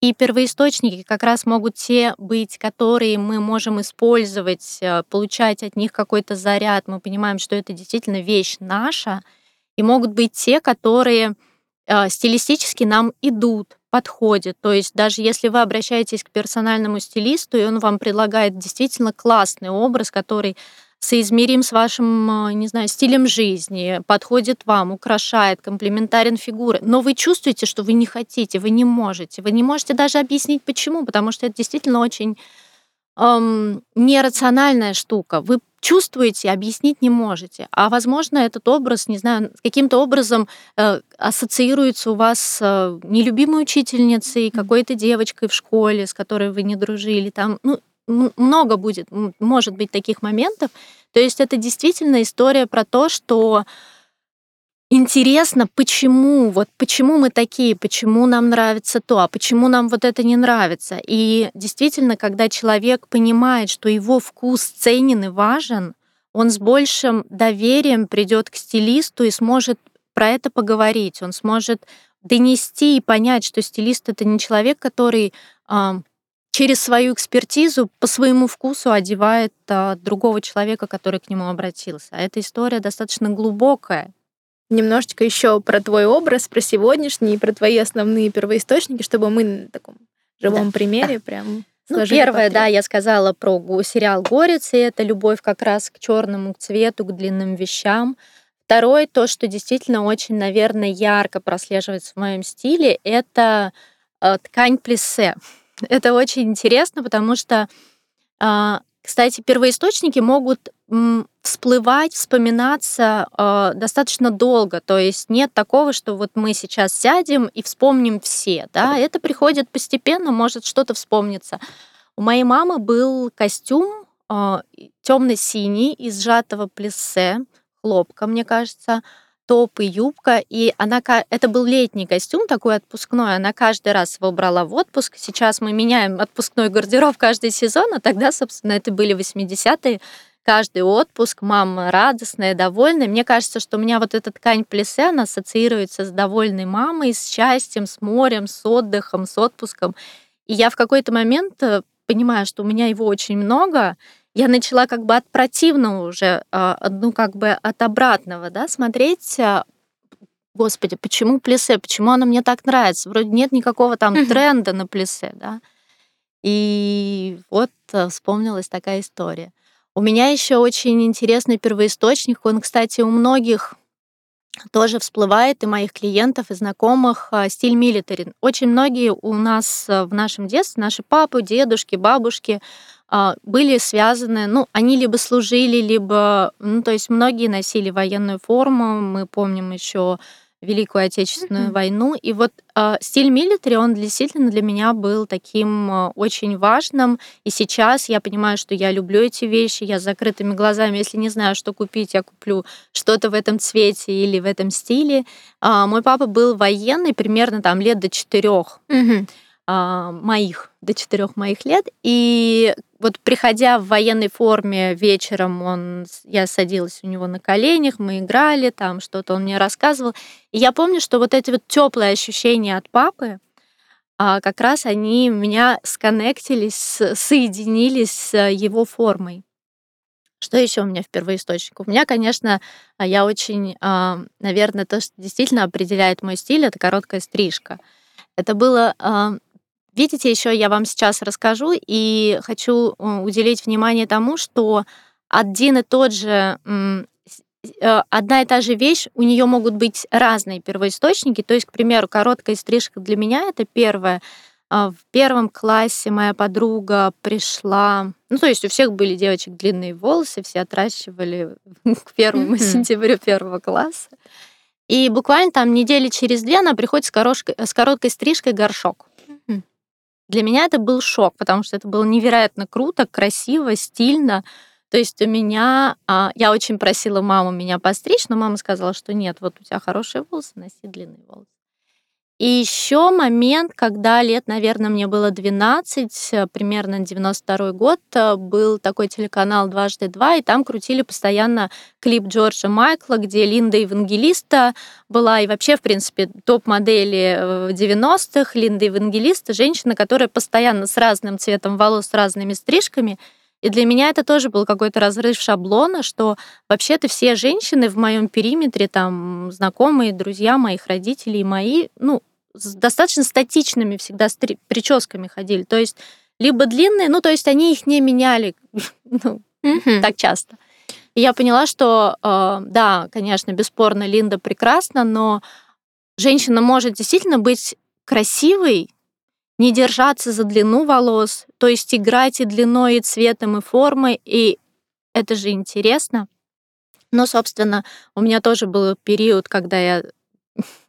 И 0.00 0.12
первоисточники 0.12 1.02
как 1.02 1.24
раз 1.24 1.44
могут 1.44 1.74
те 1.74 2.14
быть, 2.18 2.56
которые 2.56 3.18
мы 3.18 3.40
можем 3.40 3.80
использовать, 3.80 4.78
э, 4.80 5.02
получать 5.10 5.64
от 5.64 5.74
них 5.74 5.90
какой-то 5.90 6.36
заряд. 6.36 6.86
Мы 6.86 7.00
понимаем, 7.00 7.38
что 7.38 7.56
это 7.56 7.72
действительно 7.72 8.20
вещь 8.20 8.58
наша. 8.60 9.22
И 9.76 9.82
могут 9.82 10.12
быть 10.12 10.32
те, 10.32 10.60
которые 10.60 11.34
э, 11.86 12.08
стилистически 12.10 12.84
нам 12.84 13.12
идут, 13.22 13.76
подходят. 13.90 14.56
То 14.60 14.72
есть 14.72 14.94
даже 14.94 15.22
если 15.22 15.48
вы 15.48 15.62
обращаетесь 15.62 16.22
к 16.22 16.30
персональному 16.30 17.00
стилисту, 17.00 17.58
и 17.58 17.64
он 17.64 17.80
вам 17.80 17.98
предлагает 17.98 18.56
действительно 18.56 19.12
классный 19.12 19.70
образ, 19.70 20.12
который 20.12 20.56
соизмерим 21.00 21.62
с 21.62 21.72
вашим, 21.72 22.30
а, 22.30 22.52
не 22.52 22.68
знаю, 22.68 22.88
стилем 22.88 23.26
жизни, 23.26 24.00
подходит 24.06 24.62
вам, 24.64 24.92
украшает, 24.92 25.60
комплементарен 25.62 26.36
фигуры, 26.36 26.80
но 26.82 27.00
вы 27.00 27.14
чувствуете, 27.14 27.66
что 27.66 27.82
вы 27.82 27.92
не 27.92 28.06
хотите, 28.06 28.58
вы 28.58 28.70
не 28.70 28.84
можете, 28.84 29.42
вы 29.42 29.52
не 29.52 29.62
можете 29.62 29.94
даже 29.94 30.18
объяснить 30.18 30.62
почему, 30.62 31.06
потому 31.06 31.32
что 31.32 31.46
это 31.46 31.56
действительно 31.56 32.00
очень 32.00 32.36
эм, 33.16 33.82
нерациональная 33.94 34.94
штука. 34.94 35.40
Вы 35.40 35.58
чувствуете, 35.80 36.50
объяснить 36.50 37.02
не 37.02 37.10
можете. 37.10 37.68
А 37.70 37.88
возможно, 37.88 38.38
этот 38.38 38.66
образ, 38.68 39.08
не 39.08 39.18
знаю, 39.18 39.52
каким-то 39.62 39.98
образом 39.98 40.48
э, 40.76 41.00
ассоциируется 41.16 42.10
у 42.10 42.14
вас 42.14 42.40
с 42.40 42.58
э, 42.60 42.98
нелюбимой 43.04 43.62
учительницей, 43.62 44.50
какой-то 44.50 44.94
девочкой 44.94 45.48
в 45.48 45.54
школе, 45.54 46.06
с 46.06 46.14
которой 46.14 46.50
вы 46.50 46.62
не 46.64 46.74
дружили. 46.74 47.30
Там, 47.30 47.58
ну, 47.62 47.80
много 48.08 48.76
будет, 48.76 49.08
может 49.38 49.74
быть, 49.74 49.90
таких 49.90 50.22
моментов. 50.22 50.70
То 51.12 51.20
есть 51.20 51.40
это 51.40 51.56
действительно 51.56 52.22
история 52.22 52.66
про 52.66 52.84
то, 52.84 53.08
что 53.08 53.64
интересно, 54.90 55.66
почему, 55.74 56.50
вот 56.50 56.68
почему 56.76 57.18
мы 57.18 57.30
такие, 57.30 57.76
почему 57.76 58.26
нам 58.26 58.48
нравится 58.48 59.00
то, 59.00 59.18
а 59.18 59.28
почему 59.28 59.68
нам 59.68 59.88
вот 59.88 60.04
это 60.04 60.22
не 60.22 60.36
нравится. 60.36 60.98
И 61.06 61.50
действительно, 61.54 62.16
когда 62.16 62.48
человек 62.48 63.06
понимает, 63.08 63.68
что 63.68 63.88
его 63.88 64.18
вкус 64.18 64.62
ценен 64.62 65.24
и 65.24 65.28
важен, 65.28 65.94
он 66.32 66.50
с 66.50 66.58
большим 66.58 67.24
доверием 67.30 68.06
придет 68.06 68.50
к 68.50 68.56
стилисту 68.56 69.24
и 69.24 69.30
сможет 69.30 69.78
про 70.14 70.30
это 70.30 70.50
поговорить, 70.50 71.22
он 71.22 71.32
сможет 71.32 71.86
донести 72.22 72.96
и 72.96 73.00
понять, 73.00 73.44
что 73.44 73.62
стилист 73.62 74.08
это 74.08 74.24
не 74.24 74.38
человек, 74.38 74.78
который 74.78 75.32
через 76.58 76.80
свою 76.80 77.14
экспертизу 77.14 77.88
по 78.00 78.08
своему 78.08 78.48
вкусу 78.48 78.90
одевает 78.90 79.52
а, 79.68 79.94
другого 79.94 80.40
человека, 80.40 80.88
который 80.88 81.20
к 81.20 81.30
нему 81.30 81.46
обратился. 81.46 82.08
А 82.10 82.20
эта 82.20 82.40
история 82.40 82.80
достаточно 82.80 83.30
глубокая. 83.30 84.10
Немножечко 84.68 85.22
еще 85.22 85.60
про 85.60 85.80
твой 85.80 86.06
образ, 86.06 86.48
про 86.48 86.60
сегодняшний, 86.60 87.38
про 87.38 87.52
твои 87.52 87.78
основные 87.78 88.32
первоисточники, 88.32 89.04
чтобы 89.04 89.30
мы 89.30 89.44
на 89.44 89.68
таком 89.68 89.98
живом 90.40 90.66
да. 90.66 90.72
примере 90.72 91.20
прям 91.20 91.64
ну, 91.88 92.04
первое, 92.04 92.32
портрет. 92.32 92.52
да, 92.52 92.66
я 92.66 92.82
сказала 92.82 93.34
про 93.34 93.62
сериал 93.84 94.22
«Горец», 94.22 94.74
и 94.74 94.78
это 94.78 95.04
любовь 95.04 95.40
как 95.40 95.62
раз 95.62 95.90
к 95.90 96.00
черному 96.00 96.54
к 96.54 96.58
цвету, 96.58 97.04
к 97.04 97.14
длинным 97.14 97.54
вещам. 97.54 98.16
Второе, 98.66 99.06
то, 99.06 99.28
что 99.28 99.46
действительно 99.46 100.02
очень, 100.02 100.34
наверное, 100.34 100.90
ярко 100.90 101.40
прослеживается 101.40 102.14
в 102.14 102.16
моем 102.16 102.42
стиле, 102.42 102.98
это 103.04 103.72
э, 104.20 104.38
ткань 104.42 104.78
плиссе. 104.78 105.36
Это 105.88 106.12
очень 106.12 106.42
интересно, 106.42 107.02
потому 107.02 107.36
что, 107.36 107.68
а, 108.40 108.82
кстати, 109.02 109.40
первоисточники 109.40 110.18
могут 110.18 110.70
всплывать, 111.42 112.14
вспоминаться 112.14 113.26
э, 113.36 113.72
достаточно 113.74 114.30
долго. 114.30 114.80
То 114.80 114.98
есть 114.98 115.28
нет 115.28 115.52
такого, 115.52 115.92
что 115.92 116.16
вот 116.16 116.30
мы 116.34 116.54
сейчас 116.54 116.94
сядем 116.94 117.46
и 117.46 117.62
вспомним 117.62 118.20
все. 118.20 118.68
Да? 118.72 118.96
Это 118.96 119.20
приходит 119.20 119.68
постепенно, 119.68 120.30
может 120.30 120.64
что-то 120.64 120.94
вспомниться. 120.94 121.60
У 122.16 122.22
моей 122.22 122.44
мамы 122.44 122.78
был 122.78 123.30
костюм 123.34 124.06
э, 124.30 124.60
темно-синий 125.02 125.92
из 125.92 126.22
сжатого 126.22 126.68
плессе, 126.68 127.40
хлопка, 127.82 128.26
мне 128.26 128.44
кажется 128.44 129.02
топ 129.48 129.80
и 129.80 129.86
юбка, 129.86 130.44
и 130.50 130.74
она, 130.76 131.00
это 131.30 131.48
был 131.48 131.64
летний 131.64 132.06
костюм 132.06 132.46
такой 132.46 132.76
отпускной, 132.76 133.34
она 133.34 133.54
каждый 133.54 133.92
раз 133.92 134.18
его 134.20 134.30
брала 134.30 134.66
в 134.66 134.74
отпуск. 134.74 135.14
Сейчас 135.16 135.62
мы 135.62 135.72
меняем 135.72 136.20
отпускной 136.20 136.68
гардероб 136.68 137.16
каждый 137.16 137.50
сезон, 137.50 137.94
а 137.94 137.98
тогда, 137.98 138.30
собственно, 138.30 138.72
это 138.72 138.92
были 138.92 139.16
80-е, 139.16 140.00
каждый 140.42 140.82
отпуск, 140.82 141.40
мама 141.40 141.90
радостная, 141.90 142.54
довольная. 142.54 143.08
Мне 143.08 143.24
кажется, 143.24 143.58
что 143.58 143.78
у 143.78 143.80
меня 143.80 143.98
вот 143.98 144.14
эта 144.14 144.30
ткань 144.30 144.64
плесе, 144.64 145.08
она 145.08 145.22
ассоциируется 145.22 146.04
с 146.04 146.10
довольной 146.10 146.66
мамой, 146.66 147.14
с 147.14 147.26
счастьем, 147.26 147.86
с 147.86 148.02
морем, 148.02 148.46
с 148.46 148.66
отдыхом, 148.66 149.24
с 149.24 149.38
отпуском. 149.38 149.96
И 150.46 150.52
я 150.52 150.68
в 150.68 150.76
какой-то 150.76 151.10
момент 151.10 151.62
э, 151.62 151.80
понимаю, 152.06 152.44
что 152.44 152.62
у 152.62 152.66
меня 152.66 152.86
его 152.88 153.06
очень 153.06 153.38
много, 153.38 153.96
я 154.34 154.48
начала 154.48 154.86
как 154.86 155.04
бы 155.04 155.16
от 155.16 155.28
противного 155.30 156.08
уже, 156.08 156.44
ну 156.52 157.12
как 157.12 157.36
бы 157.36 157.50
от 157.50 157.82
обратного, 157.82 158.50
да, 158.50 158.68
смотреть, 158.68 159.38
а, 159.40 159.64
господи, 160.54 160.96
почему 161.00 161.40
плесе, 161.40 161.78
почему 161.78 162.10
оно 162.10 162.26
мне 162.26 162.42
так 162.42 162.64
нравится? 162.64 163.08
Вроде 163.08 163.28
нет 163.30 163.52
никакого 163.52 163.96
там 163.96 164.26
тренда 164.26 164.72
на 164.72 164.86
плесе, 164.86 165.32
да. 165.34 165.60
И 166.42 167.40
вот 167.50 167.70
э, 167.92 168.08
вспомнилась 168.08 168.68
такая 168.68 169.00
история. 169.00 169.52
У 169.94 170.00
меня 170.00 170.28
еще 170.28 170.58
очень 170.58 171.02
интересный 171.04 171.58
первоисточник. 171.58 172.38
Он, 172.44 172.60
кстати, 172.60 173.00
у 173.00 173.10
многих 173.10 173.74
тоже 174.72 174.98
всплывает 174.98 175.62
и 175.62 175.66
моих 175.66 175.92
клиентов, 175.92 176.50
и 176.50 176.54
знакомых 176.54 177.28
а, 177.30 177.48
стиль 177.48 177.74
милитари. 177.74 178.32
Очень 178.40 178.68
многие 178.68 179.12
у 179.12 179.34
нас 179.34 179.86
э, 179.88 180.04
в 180.04 180.14
нашем 180.14 180.48
детстве, 180.48 180.82
наши 180.82 181.02
папы, 181.02 181.42
дедушки, 181.42 181.96
бабушки, 181.96 182.60
а, 183.08 183.36
были 183.42 183.78
связаны, 183.78 184.46
ну, 184.46 184.66
они 184.72 184.96
либо 184.96 185.16
служили, 185.16 185.80
либо, 185.80 186.52
ну, 186.58 186.82
то 186.82 186.90
есть 186.90 187.08
многие 187.08 187.48
носили 187.48 187.90
военную 187.90 188.38
форму. 188.38 189.00
Мы 189.00 189.26
помним 189.26 189.70
еще 189.70 190.18
Великую 190.60 191.04
Отечественную 191.04 191.68
mm-hmm. 191.68 191.72
войну. 191.72 192.14
И 192.14 192.32
вот 192.32 192.52
э, 192.74 192.96
стиль 193.00 193.30
милитари, 193.30 193.76
он 193.76 193.94
действительно 193.94 194.50
для 194.50 194.62
меня 194.62 194.92
был 194.92 195.26
таким 195.26 195.90
э, 195.90 196.06
очень 196.16 196.58
важным. 196.58 197.18
И 197.44 197.50
сейчас 197.50 198.08
я 198.08 198.20
понимаю, 198.20 198.58
что 198.58 198.74
я 198.74 198.90
люблю 198.90 199.20
эти 199.20 199.44
вещи. 199.44 199.84
Я 199.84 200.00
с 200.00 200.02
закрытыми 200.02 200.54
глазами, 200.54 200.98
если 200.98 201.16
не 201.16 201.28
знаю, 201.28 201.54
что 201.54 201.72
купить, 201.72 202.14
я 202.14 202.22
куплю 202.22 202.64
что-то 202.92 203.30
в 203.30 203.34
этом 203.34 203.58
цвете 203.58 204.12
или 204.12 204.40
в 204.40 204.44
этом 204.44 204.70
стиле. 204.70 205.24
Э, 205.62 205.86
мой 205.86 206.02
папа 206.02 206.26
был 206.26 206.56
военный 206.56 207.14
примерно 207.14 207.62
там 207.62 207.80
лет 207.80 208.00
до 208.00 208.08
четырех. 208.08 208.80
Mm-hmm 208.88 209.28
моих, 209.68 210.70
до 210.80 210.94
четырех 210.94 211.36
моих 211.36 211.66
лет. 211.66 211.88
И 212.02 212.74
вот 212.98 213.20
приходя 213.20 213.78
в 213.78 213.86
военной 213.86 214.28
форме 214.28 214.94
вечером, 214.94 215.62
он, 215.62 216.06
я 216.24 216.46
садилась 216.46 217.00
у 217.02 217.06
него 217.06 217.26
на 217.26 217.38
коленях, 217.38 217.98
мы 217.98 218.18
играли, 218.18 218.70
там 218.70 219.00
что-то 219.00 219.34
он 219.34 219.42
мне 219.42 219.58
рассказывал. 219.58 220.14
И 220.52 220.58
я 220.58 220.72
помню, 220.72 221.00
что 221.00 221.18
вот 221.18 221.34
эти 221.34 221.50
вот 221.50 221.62
теплые 221.68 222.12
ощущения 222.12 222.76
от 222.76 222.88
папы, 222.90 223.38
а, 224.16 224.40
как 224.40 224.60
раз 224.60 224.84
они 224.84 225.28
меня 225.28 225.78
сконнектились, 225.84 227.00
соединились 227.14 228.10
с 228.10 228.48
его 228.48 228.84
формой. 228.84 229.44
Что 230.40 230.56
еще 230.56 230.82
у 230.82 230.84
меня 230.84 231.02
в 231.02 231.08
первоисточнике? 231.08 231.82
У 231.84 231.90
меня, 231.90 232.04
конечно, 232.04 232.60
а, 232.96 233.06
я 233.06 233.24
очень, 233.24 233.76
а, 233.80 234.20
наверное, 234.40 234.86
то, 234.86 235.00
что 235.00 235.12
действительно 235.16 235.64
определяет 235.64 236.22
мой 236.22 236.36
стиль, 236.36 236.64
это 236.64 236.78
короткая 236.78 237.20
стрижка. 237.20 237.78
Это 238.36 238.54
было 238.54 238.94
Видите, 239.98 240.30
еще 240.30 240.54
я 240.54 240.68
вам 240.68 240.84
сейчас 240.84 241.22
расскажу 241.22 241.72
и 241.74 242.38
хочу 242.44 242.94
э, 242.96 243.18
уделить 243.18 243.66
внимание 243.66 244.06
тому, 244.06 244.36
что 244.36 244.84
один 245.28 245.78
и 245.78 245.82
тот 245.82 246.12
же 246.12 246.56
э, 246.64 248.02
одна 248.08 248.42
и 248.42 248.44
та 248.46 248.60
же 248.60 248.76
вещь, 248.76 249.08
у 249.14 249.22
нее 249.22 249.44
могут 249.46 249.74
быть 249.74 250.06
разные 250.12 250.60
первоисточники. 250.60 251.42
То 251.42 251.54
есть, 251.54 251.66
к 251.66 251.72
примеру, 251.72 252.06
короткая 252.06 252.54
стрижка 252.54 253.00
для 253.00 253.16
меня 253.16 253.48
это 253.48 253.64
первое. 253.64 254.22
А, 254.70 254.92
в 254.92 255.04
первом 255.10 255.48
классе 255.48 256.12
моя 256.12 256.32
подруга 256.32 257.12
пришла, 257.20 258.12
ну 258.30 258.38
то 258.38 258.46
есть 258.46 258.64
у 258.64 258.68
всех 258.68 258.92
были 258.92 259.16
девочек 259.16 259.56
длинные 259.56 259.94
волосы, 259.94 260.44
все 260.44 260.60
отращивали 260.60 261.56
к 262.04 262.12
первому 262.14 262.54
mm-hmm. 262.54 262.72
сентябрю 262.72 263.18
первого 263.18 263.58
класса. 263.58 264.10
И 264.86 265.08
буквально 265.08 265.50
там 265.50 265.74
недели 265.74 266.08
через 266.08 266.44
две 266.44 266.60
она 266.60 266.74
приходит 266.74 267.06
с, 267.06 267.10
корошкой, 267.10 267.56
с 267.58 267.74
короткой 267.74 268.10
стрижкой 268.10 268.52
горшок. 268.52 269.07
Для 270.28 270.42
меня 270.42 270.66
это 270.66 270.78
был 270.78 271.00
шок, 271.00 271.36
потому 271.36 271.62
что 271.62 271.76
это 271.76 271.88
было 271.88 272.04
невероятно 272.04 272.66
круто, 272.66 273.06
красиво, 273.06 273.74
стильно. 273.76 274.44
То 274.90 274.98
есть 274.98 275.20
у 275.22 275.26
меня... 275.26 275.96
А, 276.06 276.30
я 276.34 276.52
очень 276.52 276.78
просила 276.78 277.20
маму 277.22 277.50
меня 277.50 277.78
постричь, 277.78 278.28
но 278.28 278.36
мама 278.36 278.56
сказала, 278.56 278.92
что 278.92 279.14
нет, 279.14 279.38
вот 279.40 279.56
у 279.60 279.64
тебя 279.64 279.80
хорошие 279.80 280.24
волосы, 280.30 280.52
носи 280.56 280.72
длинные 280.82 281.24
волосы. 281.26 281.57
И 282.38 282.46
еще 282.46 283.10
момент, 283.10 283.72
когда 283.74 284.22
лет, 284.22 284.46
наверное, 284.46 284.90
мне 284.90 285.08
было 285.08 285.32
12, 285.32 286.28
э, 286.32 286.46
примерно 286.46 287.00
92 287.00 287.72
год, 287.72 287.98
э, 288.14 288.36
был 288.36 288.78
такой 288.78 289.08
телеканал 289.08 289.66
«Дважды 289.66 290.06
два», 290.06 290.36
и 290.36 290.42
там 290.42 290.62
крутили 290.62 291.02
постоянно 291.02 291.68
клип 291.98 292.28
Джорджа 292.28 292.68
Майкла, 292.68 293.16
где 293.16 293.44
Линда 293.44 293.78
Евангелиста 293.78 294.74
была, 295.08 295.40
и 295.40 295.48
вообще, 295.48 295.76
в 295.76 295.80
принципе, 295.80 296.30
топ-модели 296.44 297.72
90-х, 297.72 298.52
э, 298.54 298.60
Линда 298.60 298.84
Евангелиста, 298.84 299.52
женщина, 299.52 299.96
которая 299.96 300.28
постоянно 300.28 300.86
с 300.86 300.96
разным 300.96 301.40
цветом 301.40 301.76
волос, 301.76 302.06
с 302.06 302.14
разными 302.14 302.52
стрижками, 302.52 303.18
и 303.60 303.70
для 303.70 303.84
меня 303.84 304.10
это 304.10 304.22
тоже 304.22 304.50
был 304.50 304.64
какой-то 304.64 305.00
разрыв 305.00 305.36
шаблона, 305.36 306.04
что 306.04 306.36
вообще-то 306.68 307.08
все 307.08 307.34
женщины 307.34 307.88
в 307.88 307.96
моем 307.96 308.28
периметре, 308.28 308.86
там, 308.86 309.50
знакомые, 309.50 310.12
друзья 310.12 310.58
моих 310.58 310.86
родителей, 310.86 311.42
мои, 311.42 311.88
ну, 311.98 312.22
с 312.62 312.74
достаточно 312.74 313.24
статичными 313.24 313.96
всегда 313.96 314.28
стри- 314.28 314.58
прическами 314.68 315.28
ходили. 315.28 315.64
То 315.64 315.76
есть 315.76 315.96
либо 316.38 316.66
длинные, 316.66 317.08
ну, 317.08 317.20
то 317.20 317.30
есть 317.30 317.48
они 317.48 317.72
их 317.72 317.86
не 317.86 318.00
меняли 318.00 318.54
ну, 319.04 319.42
mm-hmm. 319.64 320.00
так 320.00 320.16
часто. 320.16 320.56
И 321.14 321.20
я 321.20 321.32
поняла, 321.32 321.66
что, 321.66 322.16
э, 322.22 322.58
да, 322.66 323.08
конечно, 323.10 323.52
бесспорно, 323.52 324.06
Линда 324.06 324.38
прекрасна, 324.38 325.02
но 325.04 325.42
женщина 326.16 326.60
может 326.60 326.94
действительно 326.94 327.38
быть 327.38 327.76
красивой, 328.04 328.90
не 329.58 329.72
держаться 329.72 330.30
за 330.32 330.44
длину 330.44 330.84
волос, 330.84 331.46
то 331.58 331.66
есть 331.66 331.92
играть 331.94 332.40
и 332.40 332.44
длиной, 332.44 332.98
и 332.98 333.00
цветом, 333.00 333.58
и 333.58 333.60
формой, 333.60 334.20
и 334.24 334.58
это 335.12 335.34
же 335.34 335.50
интересно. 335.50 336.28
Но, 337.10 337.26
собственно, 337.26 337.84
у 338.14 338.20
меня 338.20 338.40
тоже 338.40 338.66
был 338.66 338.94
период, 339.02 339.48
когда 339.48 339.78
я 339.78 340.04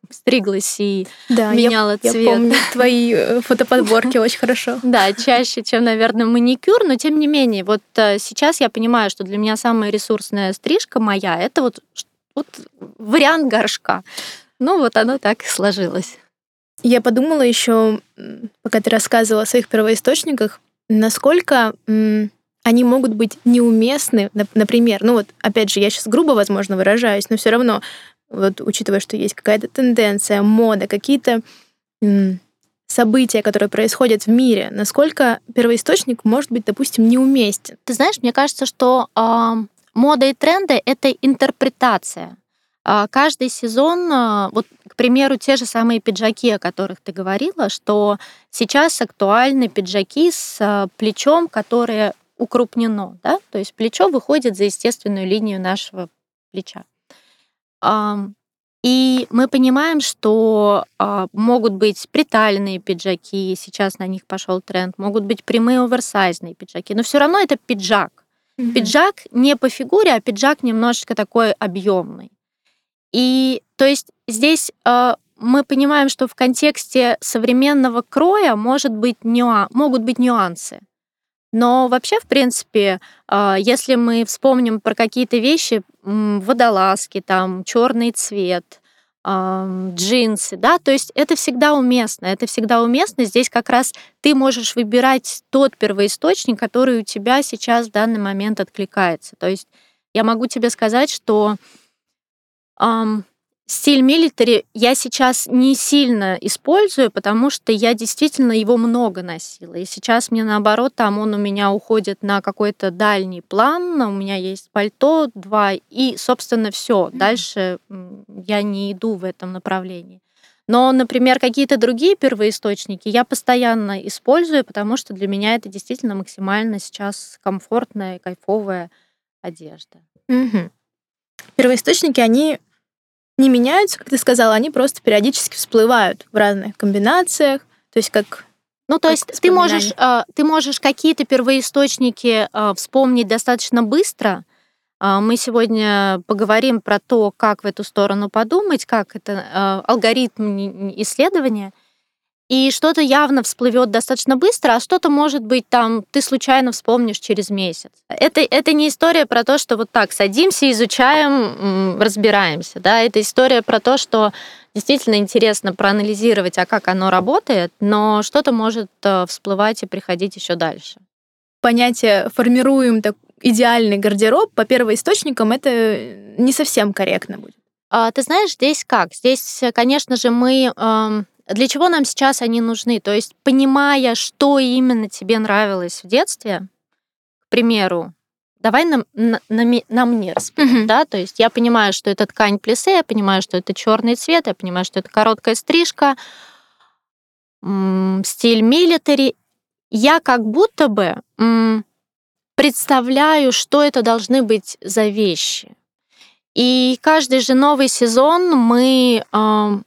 стриглась 0.10 0.76
и 0.80 1.08
да, 1.30 1.54
меняла 1.54 2.00
я, 2.02 2.12
цвет. 2.12 2.24
Я 2.24 2.32
помню 2.32 2.56
твои 2.74 3.14
э, 3.14 3.42
фотоподборки 3.42 4.18
очень 4.18 4.40
хорошо. 4.40 4.80
Да, 4.84 5.14
чаще, 5.14 5.64
чем, 5.64 5.84
наверное, 5.84 6.26
маникюр, 6.26 6.84
но 6.86 6.96
тем 6.96 7.20
не 7.20 7.28
менее, 7.28 7.64
вот 7.64 7.82
э, 7.96 8.18
сейчас 8.20 8.60
я 8.60 8.70
понимаю, 8.70 9.10
что 9.10 9.24
для 9.24 9.38
меня 9.38 9.56
самая 9.56 9.92
ресурсная 9.92 10.54
стрижка 10.54 11.00
моя 11.00 11.40
это 11.40 11.62
вот, 11.62 11.80
вот 12.36 12.48
вариант 12.98 13.48
горшка. 13.50 14.04
Ну 14.60 14.80
вот 14.80 14.98
оно 14.98 15.18
так 15.18 15.44
и 15.44 15.48
сложилось. 15.48 16.18
Я 16.82 17.02
подумала 17.02 17.42
еще, 17.42 18.00
пока 18.62 18.82
ты 18.82 18.90
рассказывала 18.90 19.44
о 19.44 19.46
своих 19.46 19.68
первоисточниках, 19.68 20.62
насколько 20.88 21.74
они 22.64 22.84
могут 22.84 23.14
быть 23.14 23.38
неуместны, 23.46 24.30
например, 24.54 25.00
ну 25.02 25.14
вот, 25.14 25.28
опять 25.42 25.70
же, 25.70 25.80
я 25.80 25.90
сейчас 25.90 26.08
грубо, 26.08 26.32
возможно, 26.32 26.76
выражаюсь, 26.76 27.30
но 27.30 27.38
все 27.38 27.50
равно 27.50 27.82
вот 28.30 28.62
учитывая, 28.62 29.00
что 29.00 29.18
есть 29.18 29.34
какая-то 29.34 29.68
тенденция, 29.68 30.42
мода, 30.42 30.88
какие-то 30.88 31.42
события, 32.88 33.42
которые 33.42 33.70
происходят 33.70 34.24
в 34.24 34.28
мире, 34.28 34.70
насколько 34.72 35.40
первоисточник 35.54 36.26
может 36.26 36.52
быть, 36.52 36.66
допустим, 36.66 37.08
неуместен? 37.08 37.78
Ты 37.84 37.94
знаешь, 37.94 38.22
мне 38.22 38.34
кажется, 38.34 38.66
что 38.66 39.10
э, 39.16 39.54
мода 39.94 40.26
и 40.26 40.34
тренды— 40.34 40.82
это 40.86 41.10
интерпретация. 41.10 42.38
Э, 42.86 43.06
каждый 43.10 43.50
сезон, 43.50 44.12
э, 44.12 44.50
вот, 44.52 44.66
к 44.88 44.96
примеру, 44.96 45.38
те 45.38 45.56
же 45.56 45.66
самые 45.66 46.00
пиджаки, 46.00 46.50
о 46.50 46.60
которых 46.60 47.00
ты 47.02 47.12
говорила, 47.12 47.70
что 47.70 48.18
сейчас 48.50 49.02
актуальны 49.02 49.68
пиджаки 49.70 50.32
с 50.32 50.58
э, 50.60 50.88
плечом, 50.98 51.48
которое 51.48 52.14
укрупнено, 52.38 53.18
да, 53.22 53.38
то 53.52 53.60
есть 53.60 53.74
плечо 53.74 54.10
выходит 54.10 54.56
за 54.56 54.64
естественную 54.64 55.28
линию 55.28 55.62
нашего 55.62 56.10
плеча. 56.52 56.86
И 58.82 59.28
мы 59.30 59.50
понимаем, 59.50 60.00
что 60.00 60.86
а, 60.98 61.28
могут 61.34 61.74
быть 61.74 62.08
приталенные 62.12 62.80
пиджаки, 62.80 63.54
сейчас 63.58 64.00
на 64.00 64.08
них 64.08 64.26
пошел 64.26 64.62
тренд, 64.62 64.98
могут 64.98 65.26
быть 65.26 65.44
прямые 65.44 65.82
оверсайзные 65.82 66.56
пиджаки, 66.56 66.96
но 66.96 67.04
все 67.04 67.20
равно 67.20 67.40
это 67.40 67.58
пиджак. 67.58 68.24
Mm-hmm. 68.58 68.72
Пиджак 68.72 69.16
не 69.32 69.58
по 69.58 69.68
фигуре, 69.68 70.14
а 70.14 70.22
пиджак 70.22 70.64
немножечко 70.64 71.14
такой 71.14 71.52
объемный. 71.52 72.32
И 73.12 73.64
то 73.76 73.86
есть 73.86 74.12
здесь 74.28 74.72
э, 74.86 75.16
мы 75.38 75.64
понимаем, 75.64 76.10
что 76.10 76.28
в 76.28 76.36
контексте 76.36 77.18
современного 77.22 78.02
кроя 78.02 78.56
может 78.56 78.92
быть 78.94 79.18
нюа- 79.24 79.68
могут 79.72 80.04
быть 80.04 80.20
нюансы. 80.20 80.80
Но 81.52 81.88
вообще, 81.88 82.20
в 82.20 82.28
принципе, 82.28 83.00
а, 83.28 83.58
если 83.58 83.96
мы 83.96 84.24
вспомним 84.26 84.80
про 84.80 84.94
какие-то 84.94 85.38
вещи, 85.38 85.82
водолазки, 86.10 87.22
там, 87.22 87.64
черный 87.64 88.12
цвет, 88.12 88.82
джинсы, 89.28 90.56
да, 90.56 90.80
то 90.80 90.92
есть 90.92 91.12
это 91.14 91.36
всегда 91.36 91.74
уместно, 91.74 92.26
это 92.28 92.46
всегда 92.48 92.82
уместно. 92.82 93.26
Здесь 93.26 93.50
как 93.50 93.70
раз 93.70 93.94
ты 94.22 94.34
можешь 94.34 94.76
выбирать 94.76 95.44
тот 95.50 95.78
первоисточник, 95.78 96.58
который 96.58 97.00
у 97.00 97.04
тебя 97.04 97.44
сейчас 97.44 97.88
в 97.88 97.92
данный 97.92 98.20
момент 98.20 98.60
откликается. 98.60 99.36
То 99.38 99.48
есть 99.48 99.68
я 100.14 100.24
могу 100.24 100.48
тебе 100.48 100.70
сказать, 100.70 101.12
что 101.12 101.58
Стиль 103.72 104.02
милитари 104.02 104.66
я 104.74 104.96
сейчас 104.96 105.46
не 105.46 105.76
сильно 105.76 106.40
использую, 106.42 107.12
потому 107.12 107.52
что 107.52 107.72
я 107.72 107.94
действительно 107.94 108.52
его 108.52 108.78
много 108.78 109.22
носила. 109.22 109.76
И 109.76 109.86
сейчас 109.86 110.32
мне 110.32 110.44
наоборот, 110.44 110.96
там 110.96 111.20
он 111.20 111.36
у 111.36 111.38
меня 111.38 111.72
уходит 111.72 112.24
на 112.24 112.42
какой-то 112.42 112.90
дальний 112.90 113.42
план. 113.42 114.02
У 114.02 114.12
меня 114.12 114.38
есть 114.38 114.72
пальто, 114.72 115.30
два, 115.36 115.74
и, 115.74 116.16
собственно, 116.18 116.72
все. 116.72 117.12
Дальше 117.14 117.78
я 118.28 118.64
не 118.64 118.92
иду 118.92 119.14
в 119.14 119.24
этом 119.24 119.54
направлении. 119.54 120.20
Но, 120.68 120.92
например, 120.92 121.40
какие-то 121.40 121.78
другие 121.78 122.16
первоисточники 122.16 123.08
я 123.08 123.24
постоянно 123.24 124.00
использую, 124.08 124.66
потому 124.66 124.98
что 124.98 125.14
для 125.14 125.28
меня 125.28 125.54
это 125.54 125.70
действительно 125.70 126.16
максимально 126.16 126.80
сейчас 126.80 127.38
комфортная, 127.44 128.18
кайфовая 128.18 128.90
одежда. 129.44 130.00
Угу. 130.28 130.72
Первоисточники, 131.56 132.20
они 132.20 132.60
не 133.40 133.50
меняются, 133.50 133.98
как 133.98 134.10
ты 134.10 134.18
сказала, 134.18 134.54
они 134.54 134.70
просто 134.70 135.02
периодически 135.02 135.56
всплывают 135.56 136.28
в 136.32 136.38
разных 136.38 136.78
комбинациях, 136.78 137.62
то 137.92 137.98
есть 137.98 138.12
как 138.12 138.46
ну, 138.88 138.98
то 138.98 139.10
есть 139.10 139.26
ты 139.40 139.52
можешь, 139.52 139.92
э, 139.96 140.24
ты 140.34 140.44
можешь 140.44 140.80
какие-то 140.80 141.24
первоисточники 141.24 142.50
э, 142.52 142.74
вспомнить 142.76 143.28
достаточно 143.28 143.84
быстро, 143.84 144.46
А, 145.00 145.22
мы 145.22 145.38
сегодня 145.38 146.22
поговорим 146.28 146.82
про 146.82 147.00
то, 147.00 147.32
как 147.36 147.64
в 147.64 147.68
эту 147.68 147.84
сторону 147.84 148.30
подумать, 148.30 148.86
как 148.86 149.16
это 149.16 149.46
а, 149.54 149.84
алгоритм 149.88 150.90
исследования. 150.98 151.72
И 152.50 152.72
что-то 152.72 153.00
явно 153.00 153.44
всплывет 153.44 153.92
достаточно 153.92 154.36
быстро, 154.36 154.74
а 154.74 154.80
что-то, 154.80 155.12
может 155.12 155.44
быть, 155.44 155.70
там 155.70 156.04
ты 156.10 156.20
случайно 156.20 156.72
вспомнишь 156.72 157.20
через 157.20 157.52
месяц. 157.52 157.92
Это, 158.08 158.42
это 158.42 158.74
не 158.74 158.88
история 158.88 159.28
про 159.28 159.44
то, 159.44 159.60
что 159.60 159.78
вот 159.78 159.92
так 159.92 160.12
садимся, 160.12 160.70
изучаем, 160.72 162.02
разбираемся. 162.02 162.80
Да? 162.80 163.02
Это 163.02 163.22
история 163.22 163.62
про 163.62 163.80
то, 163.80 163.98
что 163.98 164.34
действительно 164.74 165.16
интересно 165.16 165.76
проанализировать, 165.76 166.58
а 166.58 166.66
как 166.66 166.88
оно 166.88 167.12
работает, 167.12 167.72
но 167.80 168.24
что-то 168.24 168.52
может 168.52 168.90
э, 169.04 169.26
всплывать 169.28 169.84
и 169.84 169.86
приходить 169.86 170.36
еще 170.36 170.56
дальше. 170.56 171.00
Понятие 171.62 172.30
формируем 172.34 173.04
так, 173.04 173.16
идеальный 173.42 173.98
гардероб 173.98 174.52
по 174.54 174.66
первоисточникам 174.66 175.52
это 175.52 176.16
не 176.38 176.52
совсем 176.52 176.94
корректно 176.94 177.38
будет. 177.38 177.56
А, 177.92 178.12
ты 178.12 178.24
знаешь, 178.24 178.54
здесь 178.54 178.84
как? 178.86 179.14
Здесь, 179.14 179.64
конечно 179.74 180.16
же, 180.16 180.30
мы 180.30 180.72
эм, 180.76 181.26
для 181.50 181.68
чего 181.68 181.90
нам 181.90 182.06
сейчас 182.06 182.42
они 182.42 182.62
нужны? 182.62 183.00
То 183.00 183.14
есть, 183.14 183.36
понимая, 183.44 184.16
что 184.16 184.60
именно 184.60 185.10
тебе 185.10 185.40
нравилось 185.40 186.04
в 186.04 186.08
детстве, 186.08 186.68
к 187.40 187.50
примеру, 187.50 188.14
давай 188.60 188.86
на, 188.86 189.04
на, 189.14 189.40
на, 189.50 189.82
на 189.88 190.06
мне 190.06 190.34
распилим, 190.34 190.84
uh-huh. 190.84 190.86
да, 190.86 191.06
то 191.06 191.18
есть 191.18 191.40
я 191.40 191.50
понимаю, 191.50 191.94
что 191.94 192.10
это 192.10 192.26
ткань 192.28 192.60
плесе, 192.60 192.96
я 192.98 193.04
понимаю, 193.04 193.42
что 193.42 193.58
это 193.58 193.74
черный 193.74 194.16
цвет, 194.16 194.48
я 194.48 194.54
понимаю, 194.54 194.86
что 194.86 195.00
это 195.00 195.10
короткая 195.10 195.56
стрижка, 195.56 196.16
м- 197.64 198.22
стиль 198.26 198.62
милитари. 198.62 199.36
Я 199.90 200.20
как 200.20 200.46
будто 200.46 200.88
бы 200.88 201.22
м- 201.38 201.84
представляю, 202.56 203.52
что 203.52 203.84
это 203.84 204.04
должны 204.04 204.44
быть 204.44 204.78
за 204.82 205.08
вещи. 205.08 205.76
И 206.54 207.00
каждый 207.02 207.40
же 207.40 207.54
новый 207.54 207.88
сезон 207.88 208.52
мы 208.52 209.24
э, 209.32 209.78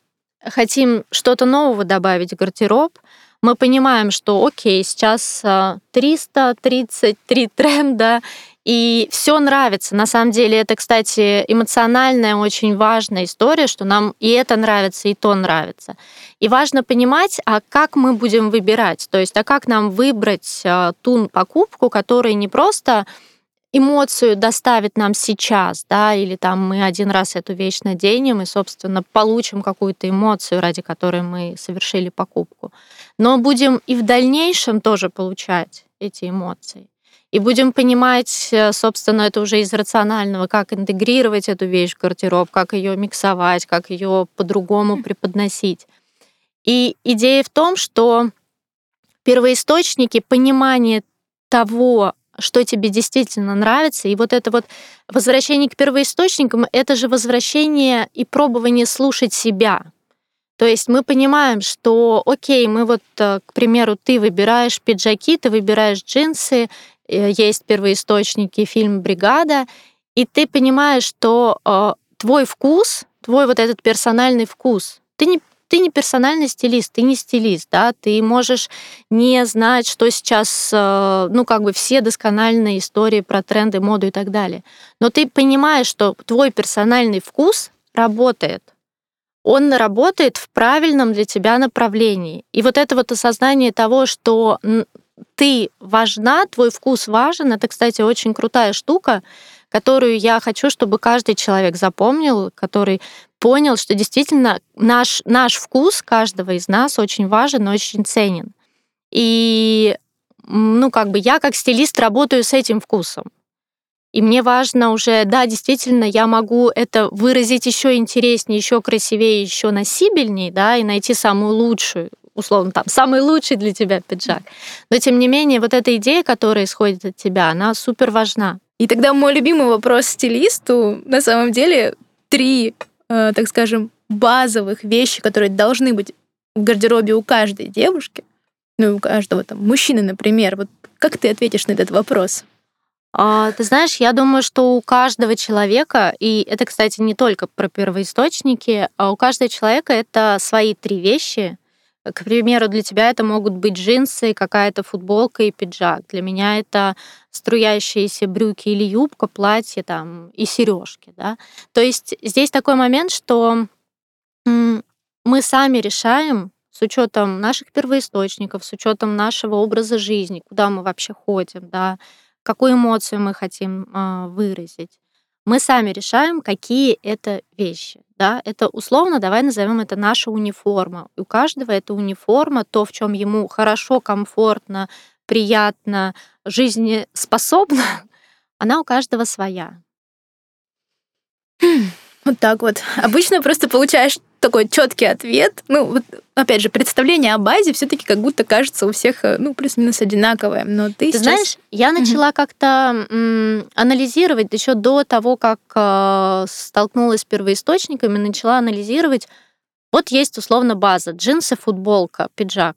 хотим 0.45 1.05
что-то 1.11 1.45
нового 1.45 1.85
добавить 1.85 2.33
в 2.33 2.37
гардероб, 2.37 2.99
мы 3.43 3.57
понимаем, 3.57 4.11
что 4.11 4.45
окей, 4.47 4.85
сейчас 4.85 5.43
333 5.91 7.45
а, 7.45 7.49
тренда, 7.57 8.21
и 8.65 9.09
все 9.11 9.41
нравится. 9.41 9.97
На 9.97 10.07
самом 10.07 10.31
деле 10.31 10.59
это, 10.59 10.77
кстати, 10.77 11.45
эмоциональная, 11.49 12.37
очень 12.37 12.77
важная 12.77 13.25
история, 13.25 13.67
что 13.67 13.85
нам 13.85 14.15
и 14.21 14.31
это 14.31 14.55
нравится, 14.57 15.09
и 15.09 15.15
то 15.15 15.35
нравится. 15.35 15.97
И 16.39 16.47
важно 16.47 16.85
понимать, 16.85 17.41
а 17.45 17.61
как 17.69 17.97
мы 17.97 18.13
будем 18.13 18.51
выбирать, 18.51 19.09
то 19.11 19.19
есть, 19.19 19.37
а 19.37 19.43
как 19.43 19.67
нам 19.67 19.91
выбрать 19.91 20.63
а, 20.65 20.93
ту 21.03 21.29
покупку, 21.29 21.91
которая 21.91 22.35
не 22.35 22.47
просто 22.47 23.07
эмоцию 23.73 24.37
доставит 24.37 24.97
нам 24.97 25.15
сейчас, 25.15 25.87
да, 25.89 26.15
или 26.15 26.37
там 26.37 26.67
мы 26.67 26.85
один 26.85 27.11
раз 27.11 27.37
эту 27.37 27.55
вещь 27.55 27.81
наденем 27.85 28.43
и, 28.43 28.47
собственно, 28.47 29.03
получим 29.03 29.63
какую-то 29.63 30.09
эмоцию, 30.09 30.61
ради 30.61 30.83
которой 30.83 31.23
мы 31.23 31.57
совершили 31.59 32.11
покупку. 32.11 32.73
Но 33.19 33.39
будем 33.39 33.81
и 33.87 33.95
в 33.95 34.05
дальнейшем 34.05 34.81
тоже 34.81 35.09
получать 35.09 35.87
эти 35.99 36.29
эмоции. 36.29 36.89
И 37.31 37.39
будем 37.39 37.73
понимать, 37.73 38.51
э, 38.53 38.73
собственно, 38.73 39.23
это 39.23 39.41
уже 39.41 39.61
из 39.61 39.73
рационального, 39.73 40.49
как 40.49 40.75
интегрировать 40.75 41.49
эту 41.49 41.65
вещь 41.65 41.95
в 41.95 41.99
гардероб, 41.99 42.51
как 42.51 42.75
ее 42.75 42.95
миксовать, 42.95 43.65
как 43.65 43.89
ее 43.89 44.27
по-другому 44.37 45.03
преподносить. 45.03 45.87
И 46.65 46.97
идея 47.05 47.43
в 47.43 47.49
том, 47.49 47.77
что 47.77 48.29
первоисточники, 49.25 50.21
понимание 50.21 51.03
того, 51.49 52.13
что 52.39 52.65
тебе 52.65 52.89
действительно 52.89 53.55
нравится. 53.55 54.09
И 54.09 54.17
вот 54.17 54.33
это 54.33 54.51
вот 54.51 54.65
возвращение 55.09 55.69
к 55.69 55.77
первоисточникам, 55.77 56.67
это 56.73 56.97
же 56.97 57.09
возвращение 57.09 58.09
и 58.15 58.25
пробование 58.25 58.87
слушать 58.87 59.33
себя. 59.33 59.83
То 60.57 60.67
есть 60.67 60.89
мы 60.89 61.03
понимаем, 61.03 61.61
что, 61.61 62.23
окей, 62.25 62.67
мы 62.69 62.85
вот, 62.85 63.03
э, 63.19 63.41
к 63.45 63.53
примеру, 63.53 63.97
ты 64.03 64.21
выбираешь 64.21 64.81
пиджаки, 64.81 65.37
ты 65.37 65.51
выбираешь 65.51 66.05
джинсы, 66.05 66.69
э, 67.09 67.31
есть 67.37 67.65
первоисточники, 67.65 68.65
фильм 68.65 69.01
«Бригада», 69.01 69.67
и 70.15 70.27
ты 70.27 70.47
понимаешь, 70.47 71.05
что 71.05 71.59
э, 71.65 71.95
твой 72.17 72.45
вкус, 72.45 73.05
твой 73.23 73.47
вот 73.47 73.59
этот 73.59 73.83
персональный 73.83 74.45
вкус, 74.45 75.01
ты 75.17 75.27
не 75.27 75.41
ты 75.73 75.79
не 75.79 75.89
персональный 75.89 76.49
стилист, 76.49 76.93
ты 76.93 77.01
не 77.01 77.17
стилист, 77.17 77.69
да, 77.73 77.95
ты 77.99 78.23
можешь 78.23 78.69
не 79.09 79.47
знать, 79.47 79.89
что 79.89 80.11
сейчас, 80.11 80.69
э, 80.71 81.29
ну, 81.31 81.47
как 81.47 81.63
бы 81.63 81.73
все 81.73 82.03
доскональные 82.03 82.77
истории 82.77 83.23
про 83.23 83.43
тренды, 83.43 83.81
моду 83.81 84.09
и 84.09 84.11
так 84.11 84.31
далее. 84.31 84.65
Но 85.01 85.09
ты 85.09 85.27
понимаешь, 85.27 85.87
что 85.87 86.15
твой 86.27 86.51
персональный 86.51 87.23
вкус 87.25 87.71
работает. 87.95 88.63
Он 89.45 89.73
работает 89.73 90.37
в 90.37 90.51
правильном 90.51 91.15
для 91.15 91.25
тебя 91.25 91.57
направлении. 91.57 92.45
И 92.53 92.61
вот 92.61 92.77
это 92.77 92.95
вот 92.95 93.11
осознание 93.11 93.73
того, 93.73 94.05
что 94.05 94.59
ты 95.37 95.71
важна, 95.81 96.45
твой 96.45 96.71
вкус 96.71 97.09
важен, 97.09 97.51
это, 97.51 97.67
кстати, 97.67 98.03
очень 98.03 98.35
крутая 98.35 98.75
штука, 98.75 99.23
которую 99.71 100.19
я 100.19 100.39
хочу, 100.41 100.69
чтобы 100.69 100.99
каждый 100.99 101.35
человек 101.35 101.77
запомнил, 101.77 102.51
который 102.55 103.01
понял, 103.43 103.77
что 103.77 103.95
действительно 103.95 104.61
наш, 104.77 105.21
наш 105.25 105.57
вкус 105.57 106.01
каждого 106.01 106.53
из 106.53 106.69
нас 106.69 107.01
очень 107.01 107.27
важен, 107.27 107.67
очень 107.67 108.05
ценен. 108.05 108.53
И, 109.11 109.97
ну, 110.47 110.93
как 110.93 111.11
бы 111.11 111.19
я 111.19 111.41
как 111.41 111.57
стилист 111.57 111.99
работаю 111.99 112.45
с 112.45 112.53
этим 112.53 112.81
вкусом. 112.81 113.25
И 114.13 114.23
мне 114.23 114.43
важно 114.43 114.93
уже, 114.93 115.25
да, 115.25 115.47
действительно, 115.47 116.05
я 116.05 116.29
могу 116.29 116.71
это 116.73 117.09
выразить 117.11 117.67
еще 117.67 117.97
интереснее, 117.97 118.59
еще 118.59 118.81
красивее, 118.81 119.43
еще 119.43 119.73
носибельнее, 119.73 120.53
да, 120.53 120.77
и 120.77 120.85
найти 120.85 121.13
самую 121.13 121.57
лучшую, 121.57 122.11
условно, 122.35 122.71
там, 122.71 122.85
самый 122.87 123.23
лучший 123.23 123.57
для 123.57 123.75
тебя 123.75 124.01
пиджак. 124.03 124.43
Но, 124.89 124.99
тем 124.99 125.19
не 125.19 125.27
менее, 125.27 125.59
вот 125.59 125.75
эта 125.75 125.97
идея, 125.97 126.23
которая 126.23 126.67
исходит 126.67 127.05
от 127.05 127.17
тебя, 127.17 127.49
она 127.49 127.75
супер 127.75 128.13
важна. 128.13 128.59
И 128.79 128.87
тогда 128.87 129.13
мой 129.13 129.35
любимый 129.35 129.67
вопрос 129.67 130.07
стилисту, 130.07 131.03
на 131.07 131.21
самом 131.21 131.51
деле, 131.51 131.97
три 132.29 132.75
Э, 133.13 133.33
так 133.35 133.47
скажем, 133.47 133.91
базовых 134.09 134.85
вещей, 134.85 135.21
которые 135.21 135.51
должны 135.51 135.93
быть 135.93 136.15
в 136.55 136.63
гардеробе 136.63 137.13
у 137.13 137.23
каждой 137.23 137.67
девушки, 137.67 138.25
ну 138.79 138.87
и 138.87 138.93
у 138.93 139.01
каждого 139.01 139.45
там 139.45 139.59
мужчины, 139.59 140.01
например. 140.01 140.57
Вот 140.57 140.69
как 140.97 141.19
ты 141.19 141.29
ответишь 141.29 141.67
на 141.67 141.73
этот 141.73 141.91
вопрос? 141.91 142.45
А, 143.13 143.53
ты 143.53 143.65
знаешь, 143.65 143.97
я 143.97 144.15
думаю, 144.15 144.43
что 144.43 144.75
у 144.77 144.81
каждого 144.81 145.37
человека, 145.37 146.15
и 146.21 146.47
это, 146.49 146.65
кстати, 146.65 147.03
не 147.03 147.15
только 147.15 147.47
про 147.47 147.69
первоисточники, 147.69 148.89
а 148.97 149.13
у 149.13 149.17
каждого 149.17 149.51
человека 149.51 149.93
это 149.93 150.39
свои 150.41 150.75
три 150.75 150.99
вещи, 150.99 151.59
к 152.05 152.25
примеру, 152.25 152.69
для 152.69 152.83
тебя 152.83 153.11
это 153.11 153.23
могут 153.23 153.55
быть 153.55 153.75
джинсы, 153.75 154.35
какая-то 154.35 154.83
футболка 154.83 155.45
и 155.45 155.53
пиджак. 155.53 156.03
Для 156.09 156.23
меня 156.23 156.59
это 156.59 156.97
струящиеся 157.31 158.27
брюки 158.27 158.69
или 158.69 158.85
юбка, 158.85 159.29
платье 159.29 159.83
там 159.83 160.31
и 160.31 160.45
сережки. 160.45 161.15
Да? 161.17 161.39
То 161.73 161.81
есть 161.81 162.15
здесь 162.23 162.51
такой 162.51 162.75
момент, 162.75 163.13
что 163.13 163.67
мы 164.45 165.43
сами 165.43 165.79
решаем 165.79 166.51
с 166.71 166.83
учетом 166.83 167.41
наших 167.41 167.71
первоисточников, 167.71 168.65
с 168.65 168.73
учетом 168.73 169.15
нашего 169.15 169.57
образа 169.57 169.99
жизни, 169.99 170.43
куда 170.49 170.71
мы 170.71 170.83
вообще 170.83 171.13
ходим, 171.13 171.69
да, 171.69 171.99
какую 172.43 172.73
эмоцию 172.73 173.21
мы 173.21 173.35
хотим 173.35 173.85
э, 173.85 174.27
выразить. 174.29 174.99
Мы 175.45 175.59
сами 175.59 175.91
решаем, 175.91 176.41
какие 176.41 176.95
это 177.03 177.43
вещи 177.57 178.01
да, 178.23 178.41
это 178.45 178.69
условно, 178.69 179.19
давай 179.19 179.43
назовем 179.43 179.81
это 179.81 179.97
наша 179.97 180.31
униформа. 180.31 181.09
У 181.17 181.25
каждого 181.25 181.73
это 181.73 181.93
униформа, 181.93 182.63
то, 182.63 182.85
в 182.85 182.93
чем 182.93 183.15
ему 183.15 183.49
хорошо, 183.49 184.01
комфортно, 184.01 184.89
приятно, 185.27 186.15
жизнеспособно, 186.45 187.83
она 188.59 188.79
у 188.79 188.85
каждого 188.85 189.25
своя. 189.25 189.83
Вот 192.25 192.39
так 192.39 192.63
вот. 192.63 192.81
Обычно 192.97 193.43
просто 193.43 193.69
получаешь 193.69 194.19
такой 194.43 194.69
четкий 194.69 195.07
ответ. 195.07 195.63
Ну, 195.69 195.85
вот, 195.87 196.03
опять 196.35 196.61
же, 196.61 196.69
представление 196.69 197.33
о 197.35 197.39
базе 197.39 197.73
все-таки 197.73 198.05
как 198.05 198.19
будто 198.19 198.45
кажется 198.45 198.87
у 198.87 198.93
всех, 198.93 199.25
э, 199.25 199.37
ну, 199.39 199.55
плюс-минус 199.55 200.03
одинаковое. 200.03 200.65
Но 200.65 200.89
ты, 200.89 200.95
ты 200.95 201.13
сейчас... 201.13 201.23
знаешь, 201.23 201.59
я 201.71 201.93
начала 201.93 202.29
угу. 202.29 202.35
как-то 202.35 203.07
м, 203.09 203.69
анализировать 203.75 204.53
еще 204.53 204.75
до 204.75 205.05
того, 205.05 205.37
как 205.37 205.61
э, 205.75 206.45
столкнулась 206.49 207.21
с 207.21 207.25
первоисточниками, 207.25 208.19
начала 208.19 208.59
анализировать. 208.59 209.29
Вот 209.93 210.09
есть 210.09 210.37
условно 210.37 210.75
база: 210.75 211.13
джинсы, 211.13 211.57
футболка, 211.57 212.29
пиджак. 212.35 212.77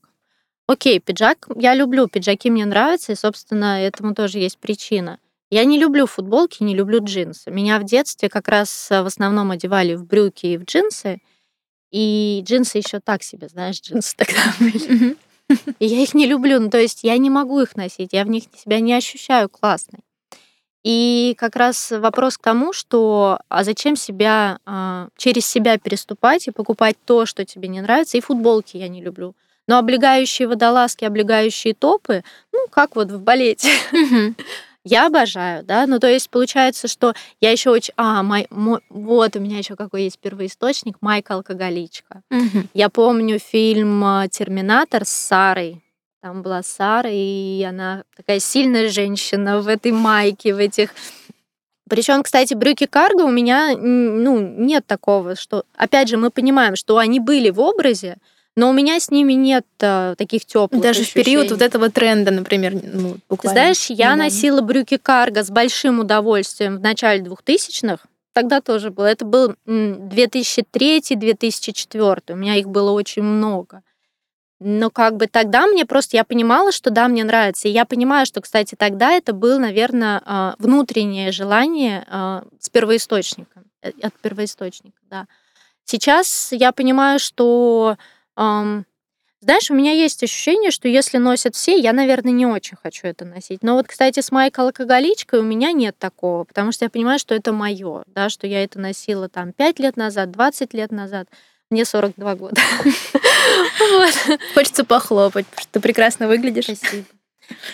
Окей, 0.67 0.99
пиджак, 0.99 1.47
я 1.55 1.75
люблю, 1.75 2.07
пиджаки 2.07 2.49
мне 2.49 2.65
нравятся, 2.65 3.11
и, 3.11 3.15
собственно, 3.15 3.81
этому 3.81 4.13
тоже 4.13 4.37
есть 4.37 4.59
причина. 4.59 5.19
Я 5.51 5.63
не 5.65 5.79
люблю 5.79 6.05
футболки, 6.05 6.63
не 6.63 6.75
люблю 6.75 7.03
джинсы. 7.03 7.49
Меня 7.51 7.79
в 7.79 7.85
детстве 7.85 8.29
как 8.29 8.47
раз 8.47 8.91
э, 8.91 9.01
в 9.01 9.07
основном 9.07 9.51
одевали 9.51 9.95
в 9.95 10.05
брюки 10.05 10.45
и 10.45 10.57
в 10.57 10.63
джинсы. 10.63 11.21
И 11.95 12.43
джинсы 12.43 12.79
еще 12.79 12.99
так 12.99 13.23
себе, 13.23 13.47
знаешь, 13.47 13.79
джинсы 13.79 14.13
тогда 14.17 14.53
были. 14.59 15.15
И 15.79 15.85
я 15.85 16.01
их 16.01 16.13
не 16.13 16.25
люблю, 16.25 16.59
ну 16.59 16.69
то 16.69 16.77
есть 16.77 17.05
я 17.05 17.17
не 17.17 17.29
могу 17.29 17.61
их 17.61 17.77
носить, 17.77 18.09
я 18.11 18.25
в 18.25 18.27
них 18.27 18.43
себя 18.57 18.81
не 18.81 18.93
ощущаю 18.93 19.47
классной. 19.47 19.99
И 20.83 21.35
как 21.37 21.55
раз 21.55 21.91
вопрос 21.91 22.37
к 22.37 22.41
тому, 22.41 22.73
что 22.73 23.39
а 23.47 23.63
зачем 23.63 23.95
себя 23.95 24.59
а, 24.65 25.07
через 25.15 25.45
себя 25.45 25.77
переступать 25.77 26.47
и 26.47 26.51
покупать 26.51 26.97
то, 27.05 27.25
что 27.25 27.45
тебе 27.45 27.69
не 27.69 27.79
нравится. 27.79 28.17
И 28.17 28.21
футболки 28.21 28.75
я 28.75 28.89
не 28.89 29.01
люблю. 29.01 29.33
Но 29.67 29.77
облегающие 29.77 30.47
водолазки, 30.47 31.05
облегающие 31.05 31.73
топы, 31.73 32.23
ну, 32.51 32.67
как 32.69 32.95
вот 32.95 33.09
в 33.09 33.21
балете. 33.21 33.69
Я 34.85 35.07
обожаю, 35.07 35.63
да. 35.63 35.87
Ну, 35.87 35.99
то 35.99 36.07
есть 36.07 36.29
получается, 36.29 36.87
что 36.87 37.13
я 37.41 37.51
еще 37.51 37.71
очень... 37.71 37.93
А, 37.97 38.23
мой, 38.23 38.47
мой... 38.51 38.79
вот 38.89 39.35
у 39.35 39.39
меня 39.39 39.57
еще 39.57 39.75
какой 39.75 40.03
есть 40.03 40.19
первоисточник, 40.19 40.97
Майка 41.01 41.33
алкоголичка. 41.33 42.21
Я 42.73 42.89
помню 42.89 43.39
фильм 43.39 44.03
а, 44.05 44.27
Терминатор 44.27 45.03
с 45.05 45.09
Сарой 45.09 45.81
там 46.21 46.41
была 46.41 46.63
Сара, 46.63 47.11
и 47.11 47.61
она 47.61 48.03
такая 48.17 48.39
сильная 48.39 48.89
женщина 48.89 49.61
в 49.61 49.67
этой 49.67 49.91
майке, 49.91 50.55
в 50.55 50.57
этих 50.57 50.89
причем, 51.87 52.23
кстати, 52.23 52.55
брюки 52.55 52.87
карго 52.87 53.21
у 53.21 53.29
меня 53.29 53.77
ну, 53.77 54.39
нет 54.39 54.87
такого, 54.87 55.35
что, 55.35 55.65
опять 55.75 56.09
же, 56.09 56.17
мы 56.17 56.31
понимаем, 56.31 56.75
что 56.75 56.97
они 56.97 57.19
были 57.19 57.51
в 57.51 57.59
образе, 57.59 58.17
но 58.55 58.69
у 58.69 58.73
меня 58.73 58.99
с 58.99 59.11
ними 59.11 59.33
нет 59.33 59.65
а, 59.81 60.15
таких 60.15 60.45
теплых. 60.45 60.81
Даже 60.81 61.01
ощущений. 61.01 61.23
в 61.23 61.25
период 61.25 61.51
вот 61.51 61.61
этого 61.61 61.89
тренда, 61.89 62.31
например, 62.31 62.79
ну, 62.81 63.17
буквально. 63.29 63.59
Знаешь, 63.59 63.89
я 63.89 64.15
носила 64.15 64.61
брюки 64.61 64.95
карго 64.97 65.43
с 65.43 65.49
большим 65.49 65.99
удовольствием 65.99 66.77
в 66.77 66.81
начале 66.81 67.21
2000-х. 67.23 68.07
Тогда 68.33 68.61
тоже 68.61 68.91
было. 68.91 69.05
Это 69.05 69.25
был 69.25 69.55
2003-2004. 69.65 72.33
У 72.33 72.35
меня 72.35 72.55
их 72.55 72.69
было 72.69 72.91
очень 72.91 73.23
много. 73.23 73.81
Но 74.59 74.89
как 74.89 75.17
бы 75.17 75.27
тогда 75.27 75.67
мне 75.67 75.85
просто, 75.85 76.15
я 76.15 76.23
понимала, 76.23 76.71
что 76.71 76.89
да, 76.89 77.09
мне 77.09 77.25
нравится. 77.25 77.67
И 77.67 77.71
я 77.71 77.85
понимаю, 77.85 78.25
что, 78.25 78.39
кстати, 78.41 78.75
тогда 78.75 79.11
это 79.11 79.33
было, 79.33 79.57
наверное, 79.57 80.21
а, 80.25 80.55
внутреннее 80.59 81.33
желание 81.33 82.05
а, 82.07 82.45
с 82.59 82.69
первоисточника, 82.69 83.63
э, 83.81 83.91
от 84.01 84.13
первоисточника, 84.13 84.97
да. 85.09 85.27
Сейчас 85.83 86.51
я 86.51 86.71
понимаю, 86.71 87.19
что, 87.19 87.97
знаешь, 88.35 89.69
у 89.69 89.75
меня 89.75 89.91
есть 89.91 90.23
ощущение, 90.23 90.71
что 90.71 90.87
если 90.87 91.19
носят 91.19 91.55
все, 91.55 91.77
я, 91.77 91.93
наверное, 91.93 92.31
не 92.31 92.47
очень 92.47 92.77
хочу 92.81 93.05
это 93.07 93.25
носить. 93.25 93.61
Но 93.61 93.75
вот, 93.75 93.87
кстати, 93.87 94.19
с 94.19 94.31
Майкой 94.31 94.65
алкоголичкой 94.65 95.39
у 95.39 95.43
меня 95.43 95.71
нет 95.71 95.95
такого, 95.99 96.45
потому 96.45 96.71
что 96.71 96.85
я 96.85 96.89
понимаю, 96.89 97.19
что 97.19 97.35
это 97.35 97.53
мое, 97.53 98.03
да, 98.07 98.29
что 98.29 98.47
я 98.47 98.63
это 98.63 98.79
носила 98.79 99.29
там 99.29 99.53
5 99.53 99.79
лет 99.79 99.97
назад, 99.97 100.31
20 100.31 100.73
лет 100.73 100.91
назад. 100.91 101.27
Мне 101.69 101.85
42 101.85 102.35
года. 102.35 102.61
Хочется 104.53 104.83
похлопать, 104.83 105.45
потому 105.47 105.61
что 105.61 105.71
ты 105.73 105.79
прекрасно 105.79 106.27
выглядишь. 106.27 106.65
Спасибо. 106.65 107.05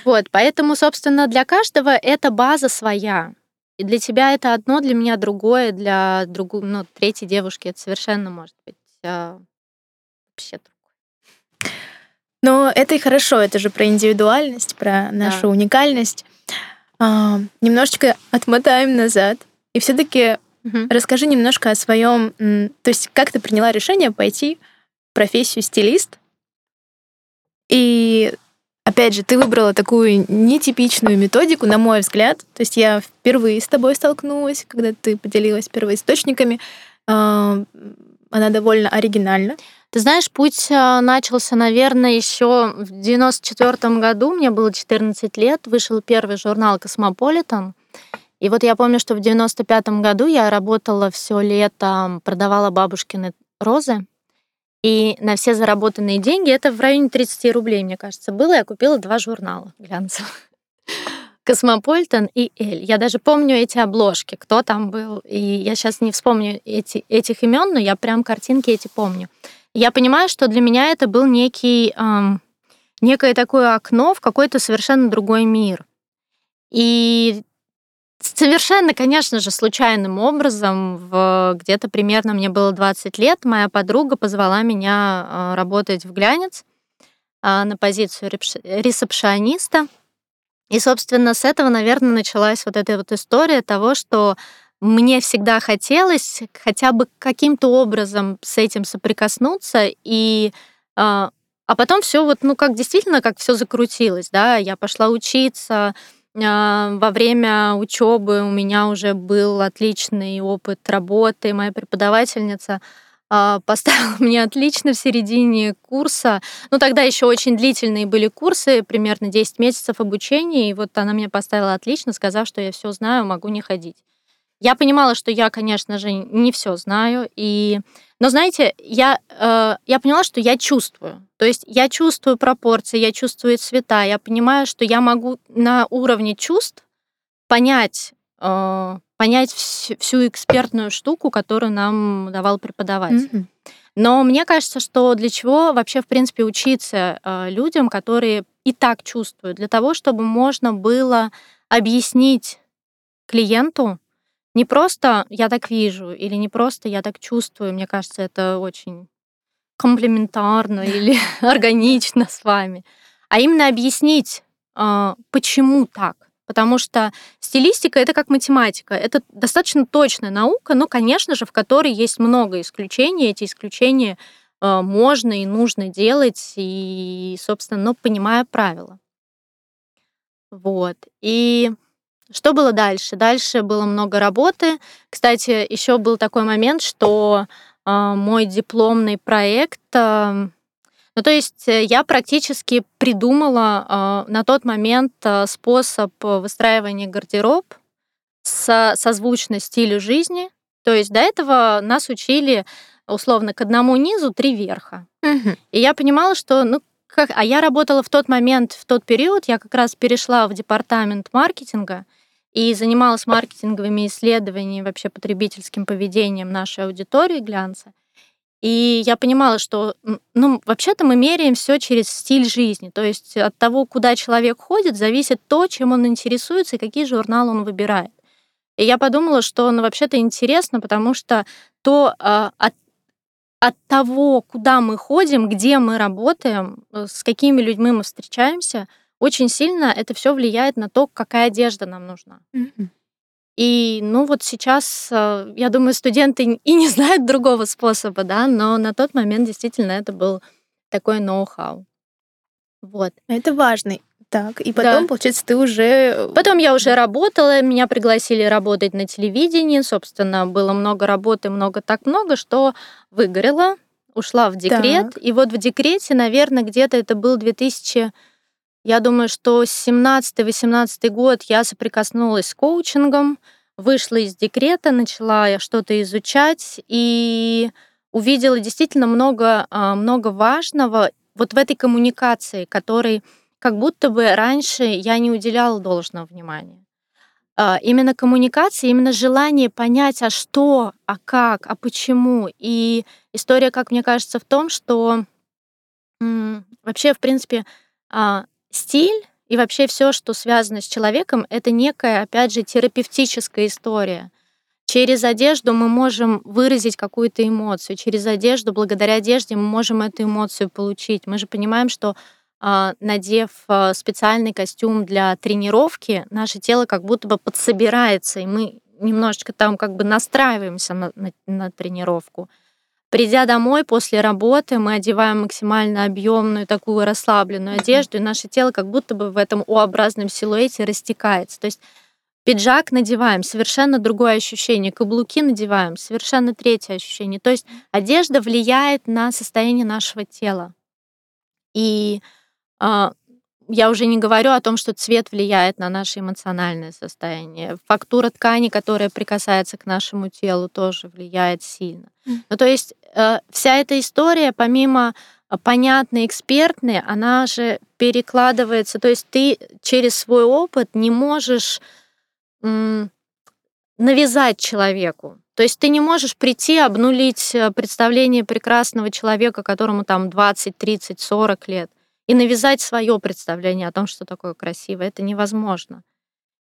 Вот, 0.03 0.25
поэтому, 0.29 0.75
собственно, 0.75 1.27
для 1.27 1.45
каждого 1.45 1.89
это 1.95 2.31
база 2.31 2.67
своя. 2.67 3.33
И 3.77 3.83
для 3.83 3.99
тебя 3.99 4.33
это 4.33 4.53
одно, 4.53 4.81
для 4.81 4.93
меня 4.93 5.15
другое, 5.17 5.71
для 5.71 6.25
другой, 6.27 6.61
ну, 6.63 6.85
третьей 6.93 7.27
девушки 7.27 7.69
это 7.69 7.79
совершенно 7.79 8.29
может 8.29 8.55
быть 8.65 8.75
а, 9.03 9.39
вообще 10.31 10.59
другое. 10.59 11.75
Но 12.43 12.71
это 12.73 12.95
и 12.95 12.99
хорошо, 12.99 13.39
это 13.39 13.59
же 13.59 13.69
про 13.69 13.85
индивидуальность, 13.85 14.75
про 14.75 15.11
нашу 15.11 15.43
да. 15.43 15.47
уникальность. 15.49 16.25
А, 16.99 17.39
немножечко 17.61 18.15
отмотаем 18.31 18.95
назад. 18.95 19.37
И 19.73 19.79
все-таки 19.79 20.37
Угу. 20.63 20.87
Расскажи 20.89 21.25
немножко 21.25 21.71
о 21.71 21.75
своем, 21.75 22.33
то 22.37 22.89
есть 22.89 23.09
как 23.13 23.31
ты 23.31 23.39
приняла 23.39 23.71
решение 23.71 24.11
пойти 24.11 24.59
в 25.09 25.15
профессию 25.15 25.63
стилист. 25.63 26.19
И 27.69 28.33
опять 28.85 29.13
же, 29.13 29.23
ты 29.23 29.37
выбрала 29.37 29.73
такую 29.73 30.25
нетипичную 30.27 31.17
методику, 31.17 31.65
на 31.65 31.77
мой 31.77 32.01
взгляд. 32.01 32.39
То 32.53 32.61
есть 32.61 32.77
я 32.77 33.01
впервые 33.01 33.59
с 33.59 33.67
тобой 33.67 33.95
столкнулась, 33.95 34.65
когда 34.67 34.93
ты 34.93 35.17
поделилась 35.17 35.69
первоисточниками. 35.69 36.59
Она 38.31 38.49
довольно 38.49 38.89
оригинальна. 38.89 39.55
Ты 39.91 39.99
знаешь, 39.99 40.31
путь 40.31 40.71
а, 40.71 41.01
начался, 41.01 41.55
наверное, 41.55 42.11
еще 42.11 42.73
в 42.75 42.89
94 42.89 43.99
году. 43.99 44.33
Мне 44.33 44.49
было 44.49 44.73
14 44.73 45.37
лет. 45.37 45.67
Вышел 45.67 46.01
первый 46.01 46.37
журнал 46.37 46.79
«Cosmopolitan». 46.79 47.73
И 48.39 48.49
вот 48.49 48.63
я 48.63 48.75
помню, 48.75 48.99
что 48.99 49.13
в 49.15 49.19
95-м 49.19 50.01
году 50.01 50.25
я 50.25 50.49
работала 50.49 51.11
все 51.11 51.41
лето, 51.41 52.21
продавала 52.23 52.71
бабушкины 52.71 53.33
розы. 53.59 54.07
И 54.81 55.15
на 55.19 55.35
все 55.35 55.53
заработанные 55.53 56.17
деньги, 56.17 56.49
это 56.49 56.71
в 56.71 56.79
районе 56.79 57.09
30 57.09 57.53
рублей, 57.53 57.83
мне 57.83 57.97
кажется, 57.97 58.31
было, 58.31 58.53
я 58.53 58.63
купила 58.63 58.97
два 58.97 59.19
журнала 59.19 59.73
глянцевых. 59.77 60.49
Космополитен 61.51 62.29
и 62.33 62.49
Elle. 62.57 62.81
Я 62.85 62.97
даже 62.97 63.19
помню 63.19 63.57
эти 63.57 63.77
обложки, 63.77 64.35
кто 64.35 64.61
там 64.61 64.89
был. 64.89 65.17
И 65.25 65.37
я 65.37 65.75
сейчас 65.75 65.99
не 65.99 66.13
вспомню 66.13 66.61
эти, 66.63 67.03
этих 67.09 67.43
имен, 67.43 67.73
но 67.73 67.79
я 67.79 67.97
прям 67.97 68.23
картинки 68.23 68.69
эти 68.69 68.87
помню. 68.87 69.27
Я 69.73 69.91
понимаю, 69.91 70.29
что 70.29 70.47
для 70.47 70.61
меня 70.61 70.91
это 70.91 71.07
был 71.07 71.25
некий, 71.25 71.93
эм, 71.97 72.39
некое 73.01 73.33
такое 73.33 73.75
окно 73.75 74.13
в 74.13 74.21
какой-то 74.21 74.59
совершенно 74.59 75.09
другой 75.09 75.43
мир. 75.43 75.85
И 76.71 77.41
Совершенно, 78.21 78.93
конечно 78.93 79.39
же, 79.39 79.49
случайным 79.49 80.19
образом, 80.19 80.97
в, 80.97 81.57
где-то 81.59 81.89
примерно 81.89 82.35
мне 82.35 82.49
было 82.49 82.71
20 82.71 83.17
лет, 83.17 83.43
моя 83.45 83.67
подруга 83.67 84.15
позвала 84.15 84.61
меня 84.61 85.25
а, 85.27 85.55
работать 85.55 86.05
в 86.05 86.13
глянец 86.13 86.63
а, 87.41 87.65
на 87.65 87.77
позицию 87.77 88.29
ресепшиониста. 88.29 89.87
И, 90.71 90.79
собственно, 90.79 91.33
с 91.33 91.43
этого, 91.43 91.67
наверное, 91.67 92.11
началась 92.11 92.65
вот 92.65 92.77
эта 92.77 92.95
вот 92.95 93.11
история 93.11 93.61
того, 93.61 93.93
что 93.93 94.37
мне 94.79 95.19
всегда 95.19 95.59
хотелось 95.59 96.43
хотя 96.63 96.93
бы 96.93 97.07
каким-то 97.19 97.67
образом 97.67 98.37
с 98.41 98.57
этим 98.57 98.85
соприкоснуться 98.85 99.89
и 100.05 100.53
а, 100.95 101.31
а 101.67 101.75
потом 101.75 102.01
все 102.01 102.23
вот, 102.23 102.39
ну, 102.41 102.55
как 102.55 102.73
действительно, 102.73 103.21
как 103.21 103.37
все 103.37 103.53
закрутилось, 103.53 104.29
да, 104.29 104.55
я 104.55 104.77
пошла 104.77 105.09
учиться, 105.09 105.93
а, 106.41 106.89
во 106.95 107.11
время 107.11 107.73
учебы 107.75 108.41
у 108.41 108.49
меня 108.49 108.87
уже 108.87 109.13
был 109.13 109.59
отличный 109.59 110.39
опыт 110.39 110.79
работы. 110.89 111.53
Моя 111.53 111.73
преподавательница 111.73 112.79
а, 113.33 113.61
поставила 113.61 114.15
мне 114.19 114.43
отлично 114.43 114.91
в 114.91 114.97
середине 114.97 115.73
курса. 115.81 116.41
Ну, 116.69 116.79
тогда 116.79 117.01
еще 117.01 117.25
очень 117.25 117.55
длительные 117.55 118.05
были 118.05 118.27
курсы, 118.27 118.83
примерно 118.83 119.29
10 119.29 119.57
месяцев 119.57 120.01
обучения, 120.01 120.69
и 120.69 120.73
вот 120.73 120.97
она 120.97 121.13
мне 121.13 121.29
поставила 121.29 121.73
отлично, 121.73 122.11
сказав, 122.11 122.45
что 122.45 122.59
я 122.59 122.73
все 122.73 122.91
знаю, 122.91 123.23
могу 123.23 123.47
не 123.47 123.61
ходить. 123.61 123.95
Я 124.59 124.75
понимала, 124.75 125.15
что 125.15 125.31
я, 125.31 125.49
конечно 125.49 125.97
же, 125.97 126.11
не 126.11 126.51
все 126.51 126.75
знаю, 126.75 127.29
и... 127.37 127.79
но 128.19 128.29
знаете, 128.29 128.73
я, 128.77 129.17
э, 129.29 129.75
я 129.85 129.99
поняла, 130.01 130.25
что 130.25 130.41
я 130.41 130.57
чувствую. 130.57 131.25
То 131.37 131.45
есть 131.45 131.63
я 131.65 131.87
чувствую 131.87 132.37
пропорции, 132.37 132.99
я 132.99 133.13
чувствую 133.13 133.57
цвета, 133.57 134.03
я 134.03 134.19
понимаю, 134.19 134.67
что 134.67 134.83
я 134.83 134.99
могу 134.99 135.39
на 135.47 135.87
уровне 135.89 136.35
чувств 136.35 136.83
понять, 137.47 138.11
э, 138.41 138.99
понять 139.21 139.51
вс- 139.51 139.95
всю 139.99 140.25
экспертную 140.25 140.89
штуку, 140.89 141.29
которую 141.29 141.71
нам 141.71 142.29
давал 142.31 142.57
преподаватель. 142.57 143.29
Mm-hmm. 143.31 143.45
Но 143.95 144.23
мне 144.23 144.45
кажется, 144.45 144.79
что 144.79 145.13
для 145.13 145.29
чего 145.29 145.73
вообще, 145.73 146.01
в 146.01 146.07
принципе, 146.07 146.43
учиться 146.43 147.19
э, 147.23 147.51
людям, 147.51 147.87
которые 147.89 148.45
и 148.63 148.73
так 148.73 149.03
чувствуют, 149.03 149.57
для 149.57 149.67
того, 149.67 149.93
чтобы 149.93 150.23
можно 150.23 150.73
было 150.73 151.31
объяснить 151.69 152.59
клиенту, 153.27 153.99
не 154.55 154.65
просто 154.65 155.27
я 155.29 155.49
так 155.49 155.69
вижу 155.69 156.11
или 156.13 156.33
не 156.33 156.49
просто 156.49 156.89
я 156.89 157.03
так 157.03 157.19
чувствую, 157.19 157.73
мне 157.73 157.85
кажется, 157.85 158.23
это 158.23 158.57
очень 158.57 159.07
комплементарно 159.77 160.81
или 160.81 161.15
органично 161.41 162.25
с 162.27 162.43
вами, 162.43 162.83
а 163.29 163.39
именно 163.39 163.67
объяснить, 163.67 164.41
а, 164.73 165.13
почему 165.29 165.85
так. 165.85 166.30
Потому 166.51 166.77
что 166.77 167.13
стилистика 167.39 167.97
это 167.97 168.11
как 168.11 168.27
математика. 168.27 168.93
Это 168.93 169.21
достаточно 169.29 169.85
точная 169.85 170.31
наука, 170.31 170.73
но, 170.73 170.85
конечно 170.85 171.33
же, 171.33 171.45
в 171.45 171.53
которой 171.53 171.93
есть 171.93 172.19
много 172.19 172.59
исключений. 172.59 173.29
Эти 173.29 173.45
исключения 173.45 174.17
а, 174.59 174.81
можно 174.81 175.41
и 175.41 175.45
нужно 175.45 175.87
делать, 175.87 176.51
и, 176.57 177.37
собственно, 177.39 177.81
но 177.81 177.93
понимая 177.93 178.43
правила. 178.43 178.99
Вот. 180.51 180.97
И 181.21 181.71
что 182.29 182.51
было 182.51 182.73
дальше? 182.73 183.15
Дальше 183.15 183.61
было 183.61 183.85
много 183.85 184.19
работы. 184.19 184.79
Кстати, 185.09 185.65
еще 185.71 185.99
был 185.99 186.17
такой 186.17 186.43
момент, 186.43 186.81
что 186.81 187.47
э, 187.85 188.13
мой 188.15 188.43
дипломный 188.43 189.17
проект, 189.17 189.79
э, 189.93 190.49
ну 191.15 191.23
то 191.23 191.29
есть 191.29 191.67
э, 191.67 191.83
я 191.83 192.03
практически 192.03 192.83
придумала 192.97 194.25
э, 194.27 194.31
на 194.31 194.43
тот 194.43 194.65
момент 194.65 195.13
э, 195.23 195.45
способ 195.47 196.11
выстраивания 196.21 197.07
гардероб 197.07 197.65
со, 198.43 198.93
созвучно 198.95 199.59
стилю 199.59 199.99
жизни. 199.99 200.49
То 200.83 200.93
есть 200.93 201.11
до 201.11 201.19
этого 201.19 201.79
нас 201.81 202.09
учили 202.09 202.65
условно 203.07 203.53
к 203.53 203.61
одному 203.61 203.95
низу 203.97 204.33
три 204.33 204.55
верха. 204.55 205.05
Угу. 205.21 205.55
И 205.71 205.79
я 205.79 205.93
понимала, 205.93 206.33
что 206.33 206.63
ну 206.63 206.81
как, 207.07 207.29
а 207.35 207.43
я 207.43 207.61
работала 207.61 208.01
в 208.03 208.09
тот 208.09 208.29
момент, 208.29 208.71
в 208.71 208.85
тот 208.85 209.05
период, 209.05 209.45
я 209.45 209.59
как 209.59 209.73
раз 209.75 209.95
перешла 209.95 210.47
в 210.47 210.53
департамент 210.53 211.27
маркетинга, 211.33 212.05
и 212.53 212.73
занималась 212.73 213.27
маркетинговыми 213.27 214.07
исследованиями, 214.07 214.85
вообще 214.85 215.09
потребительским 215.09 215.85
поведением 215.85 216.51
нашей 216.51 216.85
аудитории 216.85 217.39
глянца. 217.39 217.93
И 218.61 219.01
я 219.05 219.17
понимала, 219.17 219.57
что, 219.57 219.95
ну, 220.35 220.61
вообще-то 220.65 221.03
мы 221.03 221.15
меряем 221.15 221.55
все 221.55 221.79
через 221.79 222.09
стиль 222.09 222.47
жизни. 222.47 222.89
То 222.89 223.03
есть 223.03 223.35
от 223.35 223.57
того, 223.57 223.85
куда 223.87 224.15
человек 224.15 224.61
ходит, 224.61 224.95
зависит 224.95 225.41
то, 225.47 225.65
чем 225.67 225.93
он 225.93 226.05
интересуется 226.05 226.75
и 226.75 226.79
какие 226.79 227.05
журналы 227.05 227.51
он 227.51 227.63
выбирает. 227.63 228.11
И 228.77 228.85
я 228.85 228.97
подумала, 228.97 229.41
что, 229.41 229.69
ну, 229.71 229.81
вообще-то 229.81 230.17
интересно, 230.17 230.79
потому 230.79 231.13
что 231.15 231.45
то 231.81 232.13
а, 232.19 232.51
от, 232.57 232.73
от 233.59 233.75
того, 233.87 234.41
куда 234.41 234.79
мы 234.79 234.95
ходим, 234.95 235.49
где 235.49 235.79
мы 235.79 235.97
работаем, 235.97 236.83
э, 236.91 237.07
с 237.07 237.23
какими 237.23 237.61
людьми 237.61 237.91
мы 237.91 238.03
встречаемся, 238.03 238.87
очень 239.19 239.49
сильно 239.49 239.85
это 239.85 240.13
все 240.13 240.33
влияет 240.33 240.77
на 240.77 240.89
то, 240.89 241.07
какая 241.07 241.47
одежда 241.47 241.85
нам 241.87 242.07
нужна. 242.07 242.39
Mm-hmm. 242.55 242.87
И, 243.61 243.99
ну, 244.01 244.25
вот 244.25 244.41
сейчас, 244.41 245.09
э, 245.11 245.53
я 245.55 245.69
думаю, 245.69 245.93
студенты 245.93 246.59
и 246.63 246.73
не 246.73 246.89
знают 246.89 247.27
другого 247.27 247.65
способа, 247.65 248.23
да, 248.23 248.47
но 248.47 248.79
на 248.79 248.91
тот 248.91 249.13
момент 249.13 249.45
действительно 249.45 249.91
это 249.91 250.11
был 250.11 250.41
такой 250.89 251.19
ноу-хау. 251.19 251.85
Вот. 252.81 253.13
Это 253.27 253.53
важно. 253.53 253.97
Так, 254.29 254.61
и 254.61 254.73
потом, 254.73 255.03
да. 255.03 255.07
получается, 255.07 255.45
ты 255.45 255.55
уже... 255.55 255.83
Э, 255.83 256.27
потом 256.33 256.57
я 256.57 256.73
уже 256.73 256.95
работала, 256.95 257.61
меня 257.61 257.85
пригласили 257.85 258.41
работать 258.41 258.95
на 258.95 259.05
телевидении, 259.05 259.81
собственно, 259.81 260.47
было 260.47 260.73
много 260.73 261.05
работы, 261.05 261.51
много 261.51 261.81
так 261.81 262.07
много, 262.07 262.37
что 262.37 262.73
выгорела, 263.11 263.75
ушла 264.15 264.49
в 264.49 264.55
декрет, 264.55 265.13
так. 265.13 265.23
и 265.23 265.31
вот 265.33 265.53
в 265.53 265.57
декрете, 265.59 266.15
наверное, 266.15 266.63
где-то 266.63 266.97
это 266.97 267.13
был 267.13 267.37
2000 267.37 268.11
я 268.83 268.99
думаю, 268.99 269.29
что 269.29 269.63
17-18 269.63 271.09
год 271.09 271.43
я 271.43 271.63
соприкоснулась 271.63 272.47
с 272.47 272.55
коучингом, 272.55 273.37
вышла 273.77 274.17
из 274.17 274.35
декрета, 274.35 274.91
начала 274.91 275.59
что-то 275.59 276.01
изучать 276.01 276.81
и 276.87 277.71
увидела 278.11 278.59
действительно 278.59 279.07
много, 279.07 279.67
а, 279.69 279.95
много 279.95 280.29
важного 280.29 281.11
вот 281.35 281.53
в 281.53 281.57
этой 281.57 281.75
коммуникации, 281.75 282.65
которой 282.65 283.23
как 283.59 283.77
будто 283.77 284.09
бы 284.09 284.35
раньше 284.35 284.83
я 284.83 285.17
не 285.19 285.31
уделяла 285.31 285.79
должного 285.79 286.25
внимания. 286.25 286.83
А, 287.55 287.77
именно 287.81 288.15
коммуникация, 288.15 288.89
именно 288.89 289.11
желание 289.11 289.69
понять, 289.69 290.23
а 290.23 290.29
что, 290.29 290.93
а 291.05 291.17
как, 291.23 291.67
а 291.67 291.75
почему. 291.75 292.49
И 292.57 293.05
история, 293.33 293.69
как 293.69 293.91
мне 293.91 294.01
кажется, 294.01 294.39
в 294.39 294.45
том, 294.45 294.69
что 294.69 295.25
вообще, 296.83 297.13
в 297.13 297.19
принципе, 297.19 297.65
а, 298.09 298.45
стиль 298.71 299.25
и 299.47 299.57
вообще 299.57 299.87
все, 299.87 300.11
что 300.11 300.33
связано 300.33 300.81
с 300.81 300.87
человеком, 300.87 301.45
это 301.49 301.71
некая, 301.71 302.23
опять 302.23 302.53
же, 302.53 302.63
терапевтическая 302.63 303.67
история. 303.67 304.31
Через 304.85 305.23
одежду 305.23 305.73
мы 305.73 305.87
можем 305.87 306.41
выразить 306.43 306.97
какую-то 306.97 307.47
эмоцию. 307.47 307.95
Через 307.95 308.25
одежду, 308.25 308.73
благодаря 308.73 309.15
одежде, 309.15 309.55
мы 309.55 309.63
можем 309.63 310.01
эту 310.01 310.23
эмоцию 310.23 310.69
получить. 310.69 311.27
Мы 311.27 311.37
же 311.37 311.47
понимаем, 311.47 311.87
что 311.87 312.15
а, 312.59 312.93
надев 312.99 313.49
а, 313.67 313.93
специальный 313.93 314.53
костюм 314.53 315.05
для 315.05 315.35
тренировки, 315.37 316.25
наше 316.29 316.59
тело 316.59 316.85
как 316.85 317.03
будто 317.03 317.27
бы 317.27 317.37
подсобирается, 317.37 318.39
и 318.39 318.45
мы 318.45 318.79
немножечко 318.99 319.51
там 319.51 319.77
как 319.77 319.95
бы 319.95 320.03
настраиваемся 320.03 320.93
на, 320.93 321.11
на, 321.15 321.31
на 321.47 321.71
тренировку. 321.71 322.49
Придя 323.11 323.45
домой 323.45 323.83
после 323.83 324.21
работы, 324.21 324.79
мы 324.79 324.93
одеваем 324.93 325.41
максимально 325.41 326.05
объемную 326.05 326.65
такую 326.65 327.05
расслабленную 327.05 327.77
одежду, 327.77 328.15
и 328.15 328.21
наше 328.21 328.47
тело 328.47 328.71
как 328.71 328.89
будто 328.89 329.13
бы 329.15 329.31
в 329.31 329.37
этом 329.37 329.65
У-образном 329.67 330.29
силуэте 330.29 330.85
растекается. 330.85 331.59
То 331.59 331.65
есть 331.65 331.81
пиджак 332.45 332.93
надеваем, 332.93 333.43
совершенно 333.43 333.99
другое 333.99 334.37
ощущение, 334.37 334.93
каблуки 334.93 335.41
надеваем, 335.41 335.97
совершенно 335.97 336.55
третье 336.55 336.93
ощущение. 336.93 337.41
То 337.41 337.49
есть 337.49 337.65
одежда 337.91 338.39
влияет 338.39 339.07
на 339.07 339.33
состояние 339.33 339.85
нашего 339.85 340.23
тела. 340.23 340.73
И 341.73 342.21
э, 342.79 343.11
я 343.71 343.89
уже 343.89 344.05
не 344.05 344.17
говорю 344.17 344.51
о 344.51 344.59
том, 344.59 344.75
что 344.75 344.93
цвет 344.93 345.31
влияет 345.31 345.79
на 345.79 345.89
наше 345.89 346.19
эмоциональное 346.19 346.91
состояние. 346.91 347.77
Фактура 347.87 348.29
ткани, 348.29 348.67
которая 348.67 349.09
прикасается 349.09 349.77
к 349.77 349.85
нашему 349.85 350.29
телу, 350.29 350.67
тоже 350.67 351.07
влияет 351.07 351.63
сильно. 351.63 352.07
Mm. 352.27 352.37
Ну, 352.49 352.57
то 352.57 352.65
есть 352.65 352.93
э, 353.15 353.39
вся 353.49 353.77
эта 353.77 353.97
история, 353.99 354.51
помимо 354.51 355.13
э, 355.49 355.57
понятной, 355.57 356.25
экспертной, 356.25 356.99
она 356.99 357.47
же 357.47 357.79
перекладывается. 357.97 358.99
То 358.99 359.07
есть 359.07 359.25
ты 359.29 359.57
через 359.81 360.15
свой 360.15 360.43
опыт 360.43 360.89
не 360.93 361.09
можешь 361.09 361.79
м, 362.61 363.09
навязать 363.97 364.57
человеку. 364.57 365.37
То 365.55 365.63
есть 365.63 365.79
ты 365.79 365.87
не 365.89 366.01
можешь 366.01 366.35
прийти, 366.35 366.77
обнулить 366.77 367.55
э, 367.55 367.71
представление 367.71 368.43
прекрасного 368.43 369.11
человека, 369.11 369.63
которому 369.63 370.03
там 370.03 370.29
20, 370.29 370.77
30, 370.77 371.19
40 371.21 371.67
лет 371.69 371.91
и 372.31 372.33
навязать 372.33 372.79
свое 372.79 373.19
представление 373.19 373.89
о 373.89 373.91
том, 373.91 374.07
что 374.07 374.23
такое 374.23 374.53
красиво. 374.53 375.01
Это 375.01 375.21
невозможно. 375.21 376.01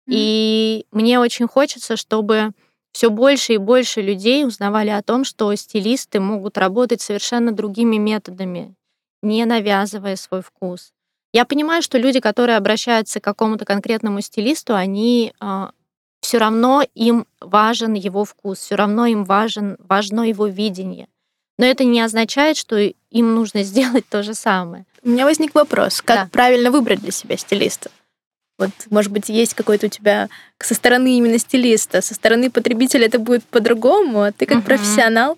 Mm. 0.08 0.12
И 0.12 0.86
мне 0.90 1.20
очень 1.20 1.46
хочется, 1.46 1.96
чтобы 1.96 2.50
все 2.90 3.10
больше 3.10 3.52
и 3.52 3.58
больше 3.58 4.02
людей 4.02 4.44
узнавали 4.44 4.90
о 4.90 5.02
том, 5.02 5.22
что 5.22 5.54
стилисты 5.54 6.18
могут 6.18 6.58
работать 6.58 7.00
совершенно 7.00 7.52
другими 7.52 7.96
методами, 7.96 8.74
не 9.22 9.44
навязывая 9.44 10.16
свой 10.16 10.42
вкус. 10.42 10.90
Я 11.32 11.44
понимаю, 11.44 11.80
что 11.80 11.96
люди, 11.96 12.18
которые 12.18 12.56
обращаются 12.56 13.20
к 13.20 13.24
какому-то 13.24 13.64
конкретному 13.64 14.20
стилисту, 14.20 14.74
они 14.74 15.28
э, 15.28 15.32
а, 15.38 15.70
все 16.22 16.38
равно 16.38 16.82
им 16.96 17.24
важен 17.40 17.94
его 17.94 18.24
вкус, 18.24 18.58
все 18.58 18.74
равно 18.74 19.06
им 19.06 19.24
важен, 19.24 19.76
важно 19.78 20.22
его 20.22 20.48
видение. 20.48 21.06
Но 21.56 21.66
это 21.66 21.84
не 21.84 22.00
означает, 22.00 22.56
что 22.56 22.76
им 22.78 23.34
нужно 23.36 23.62
сделать 23.62 24.08
то 24.08 24.24
же 24.24 24.34
самое. 24.34 24.86
У 25.04 25.08
меня 25.08 25.24
возник 25.24 25.54
вопрос, 25.54 26.00
как 26.00 26.16
да. 26.16 26.28
правильно 26.30 26.70
выбрать 26.70 27.00
для 27.00 27.10
себя 27.10 27.36
стилиста? 27.36 27.90
Вот, 28.58 28.70
может 28.90 29.10
быть, 29.10 29.28
есть 29.28 29.54
какой-то 29.54 29.86
у 29.86 29.88
тебя 29.88 30.28
со 30.60 30.74
стороны 30.74 31.16
именно 31.16 31.38
стилиста, 31.38 32.00
со 32.00 32.14
стороны 32.14 32.50
потребителя 32.50 33.06
это 33.06 33.18
будет 33.18 33.44
по-другому, 33.44 34.22
а 34.22 34.32
ты 34.32 34.46
как 34.46 34.58
угу. 34.58 34.66
профессионал. 34.66 35.36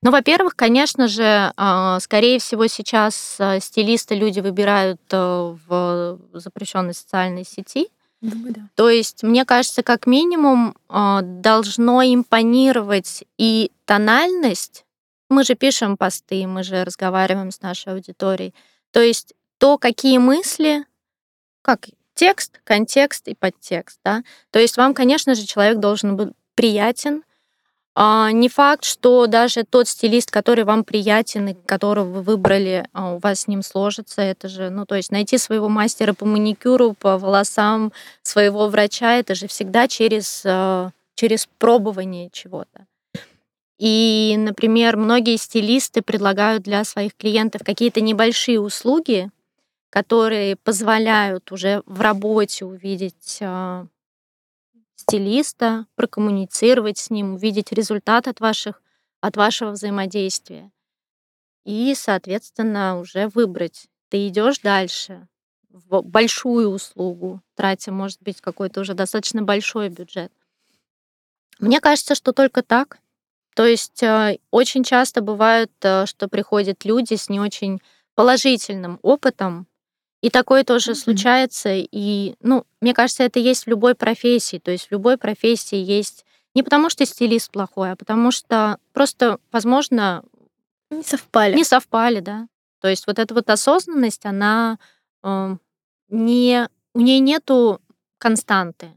Ну, 0.00 0.12
во-первых, 0.12 0.54
конечно 0.54 1.08
же, 1.08 1.52
а, 1.56 1.98
скорее 2.00 2.38
всего, 2.38 2.68
сейчас 2.68 3.36
а, 3.40 3.58
стилиста 3.58 4.14
люди 4.14 4.38
выбирают 4.38 5.00
э, 5.10 5.56
в 5.66 6.20
запрещенной 6.34 6.94
социальной 6.94 7.44
сети. 7.44 7.88
Думаю, 8.20 8.54
да. 8.54 8.60
То 8.76 8.90
есть, 8.90 9.24
мне 9.24 9.44
кажется, 9.44 9.82
как 9.82 10.06
минимум 10.06 10.76
а, 10.88 11.22
должно 11.22 12.02
импонировать 12.02 13.24
и 13.38 13.72
тональность 13.86 14.84
мы 15.28 15.44
же 15.44 15.54
пишем 15.54 15.96
посты, 15.96 16.46
мы 16.46 16.62
же 16.62 16.84
разговариваем 16.84 17.50
с 17.50 17.60
нашей 17.60 17.92
аудиторией. 17.92 18.54
То 18.92 19.00
есть 19.00 19.34
то, 19.58 19.78
какие 19.78 20.18
мысли, 20.18 20.84
как 21.62 21.88
текст, 22.14 22.60
контекст 22.64 23.28
и 23.28 23.34
подтекст, 23.34 24.00
да. 24.04 24.22
То 24.50 24.58
есть 24.58 24.76
вам, 24.76 24.94
конечно 24.94 25.34
же, 25.34 25.46
человек 25.46 25.78
должен 25.78 26.16
быть 26.16 26.30
приятен. 26.54 27.22
А, 27.94 28.30
не 28.32 28.48
факт, 28.48 28.84
что 28.84 29.26
даже 29.26 29.64
тот 29.64 29.88
стилист, 29.88 30.30
который 30.30 30.64
вам 30.64 30.84
приятен 30.84 31.48
и 31.48 31.54
которого 31.54 32.04
вы 32.04 32.22
выбрали, 32.22 32.86
а, 32.92 33.14
у 33.14 33.18
вас 33.18 33.40
с 33.40 33.46
ним 33.48 33.62
сложится. 33.62 34.22
Это 34.22 34.48
же, 34.48 34.70
ну, 34.70 34.86
то 34.86 34.94
есть 34.94 35.10
найти 35.10 35.36
своего 35.38 35.68
мастера 35.68 36.12
по 36.12 36.24
маникюру, 36.24 36.94
по 36.94 37.18
волосам, 37.18 37.92
своего 38.22 38.68
врача, 38.68 39.16
это 39.16 39.34
же 39.34 39.48
всегда 39.48 39.88
через, 39.88 40.42
а, 40.46 40.90
через 41.14 41.48
пробование 41.58 42.30
чего-то. 42.32 42.86
И, 43.78 44.34
например, 44.36 44.96
многие 44.96 45.36
стилисты 45.36 46.02
предлагают 46.02 46.64
для 46.64 46.82
своих 46.84 47.16
клиентов 47.16 47.62
какие-то 47.64 48.00
небольшие 48.00 48.60
услуги, 48.60 49.30
которые 49.90 50.56
позволяют 50.56 51.52
уже 51.52 51.82
в 51.86 52.00
работе 52.00 52.64
увидеть 52.64 53.38
э, 53.40 53.86
стилиста, 54.96 55.86
прокоммуницировать 55.94 56.98
с 56.98 57.10
ним, 57.10 57.34
увидеть 57.34 57.72
результат 57.72 58.26
от, 58.26 58.40
ваших, 58.40 58.82
от 59.20 59.36
вашего 59.36 59.70
взаимодействия. 59.70 60.72
И, 61.64 61.94
соответственно, 61.94 62.98
уже 62.98 63.28
выбрать. 63.28 63.86
Ты 64.08 64.26
идешь 64.28 64.58
дальше 64.58 65.28
в 65.68 66.02
большую 66.02 66.70
услугу, 66.70 67.40
тратя, 67.54 67.92
может 67.92 68.20
быть, 68.22 68.40
какой-то 68.40 68.80
уже 68.80 68.94
достаточно 68.94 69.42
большой 69.42 69.88
бюджет. 69.88 70.32
Мне 71.60 71.80
кажется, 71.80 72.14
что 72.14 72.32
только 72.32 72.62
так 72.62 72.98
то 73.58 73.66
есть 73.66 74.04
э, 74.04 74.38
очень 74.52 74.84
часто 74.84 75.20
бывает, 75.20 75.72
э, 75.82 76.06
что 76.06 76.28
приходят 76.28 76.84
люди 76.84 77.14
с 77.14 77.28
не 77.28 77.40
очень 77.40 77.82
положительным 78.14 79.00
опытом, 79.02 79.66
и 80.22 80.30
такое 80.30 80.62
тоже 80.62 80.92
mm-hmm. 80.92 80.94
случается. 80.94 81.70
И, 81.74 82.36
ну, 82.40 82.64
мне 82.80 82.94
кажется, 82.94 83.24
это 83.24 83.40
есть 83.40 83.64
в 83.64 83.66
любой 83.66 83.96
профессии. 83.96 84.58
То 84.58 84.70
есть 84.70 84.86
в 84.86 84.92
любой 84.92 85.18
профессии 85.18 85.74
есть 85.74 86.24
не 86.54 86.62
потому, 86.62 86.88
что 86.88 87.04
стилист 87.04 87.50
плохой, 87.50 87.90
а 87.90 87.96
потому 87.96 88.30
что 88.30 88.78
просто, 88.92 89.40
возможно, 89.50 90.22
не 90.90 91.02
совпали. 91.02 91.56
Не 91.56 91.64
совпали, 91.64 92.20
да. 92.20 92.46
То 92.80 92.86
есть 92.86 93.08
вот 93.08 93.18
эта 93.18 93.34
вот 93.34 93.50
осознанность, 93.50 94.24
она 94.24 94.78
э, 95.24 95.56
не, 96.10 96.68
у 96.94 97.00
нее 97.00 97.18
нету 97.18 97.80
константы. 98.18 98.92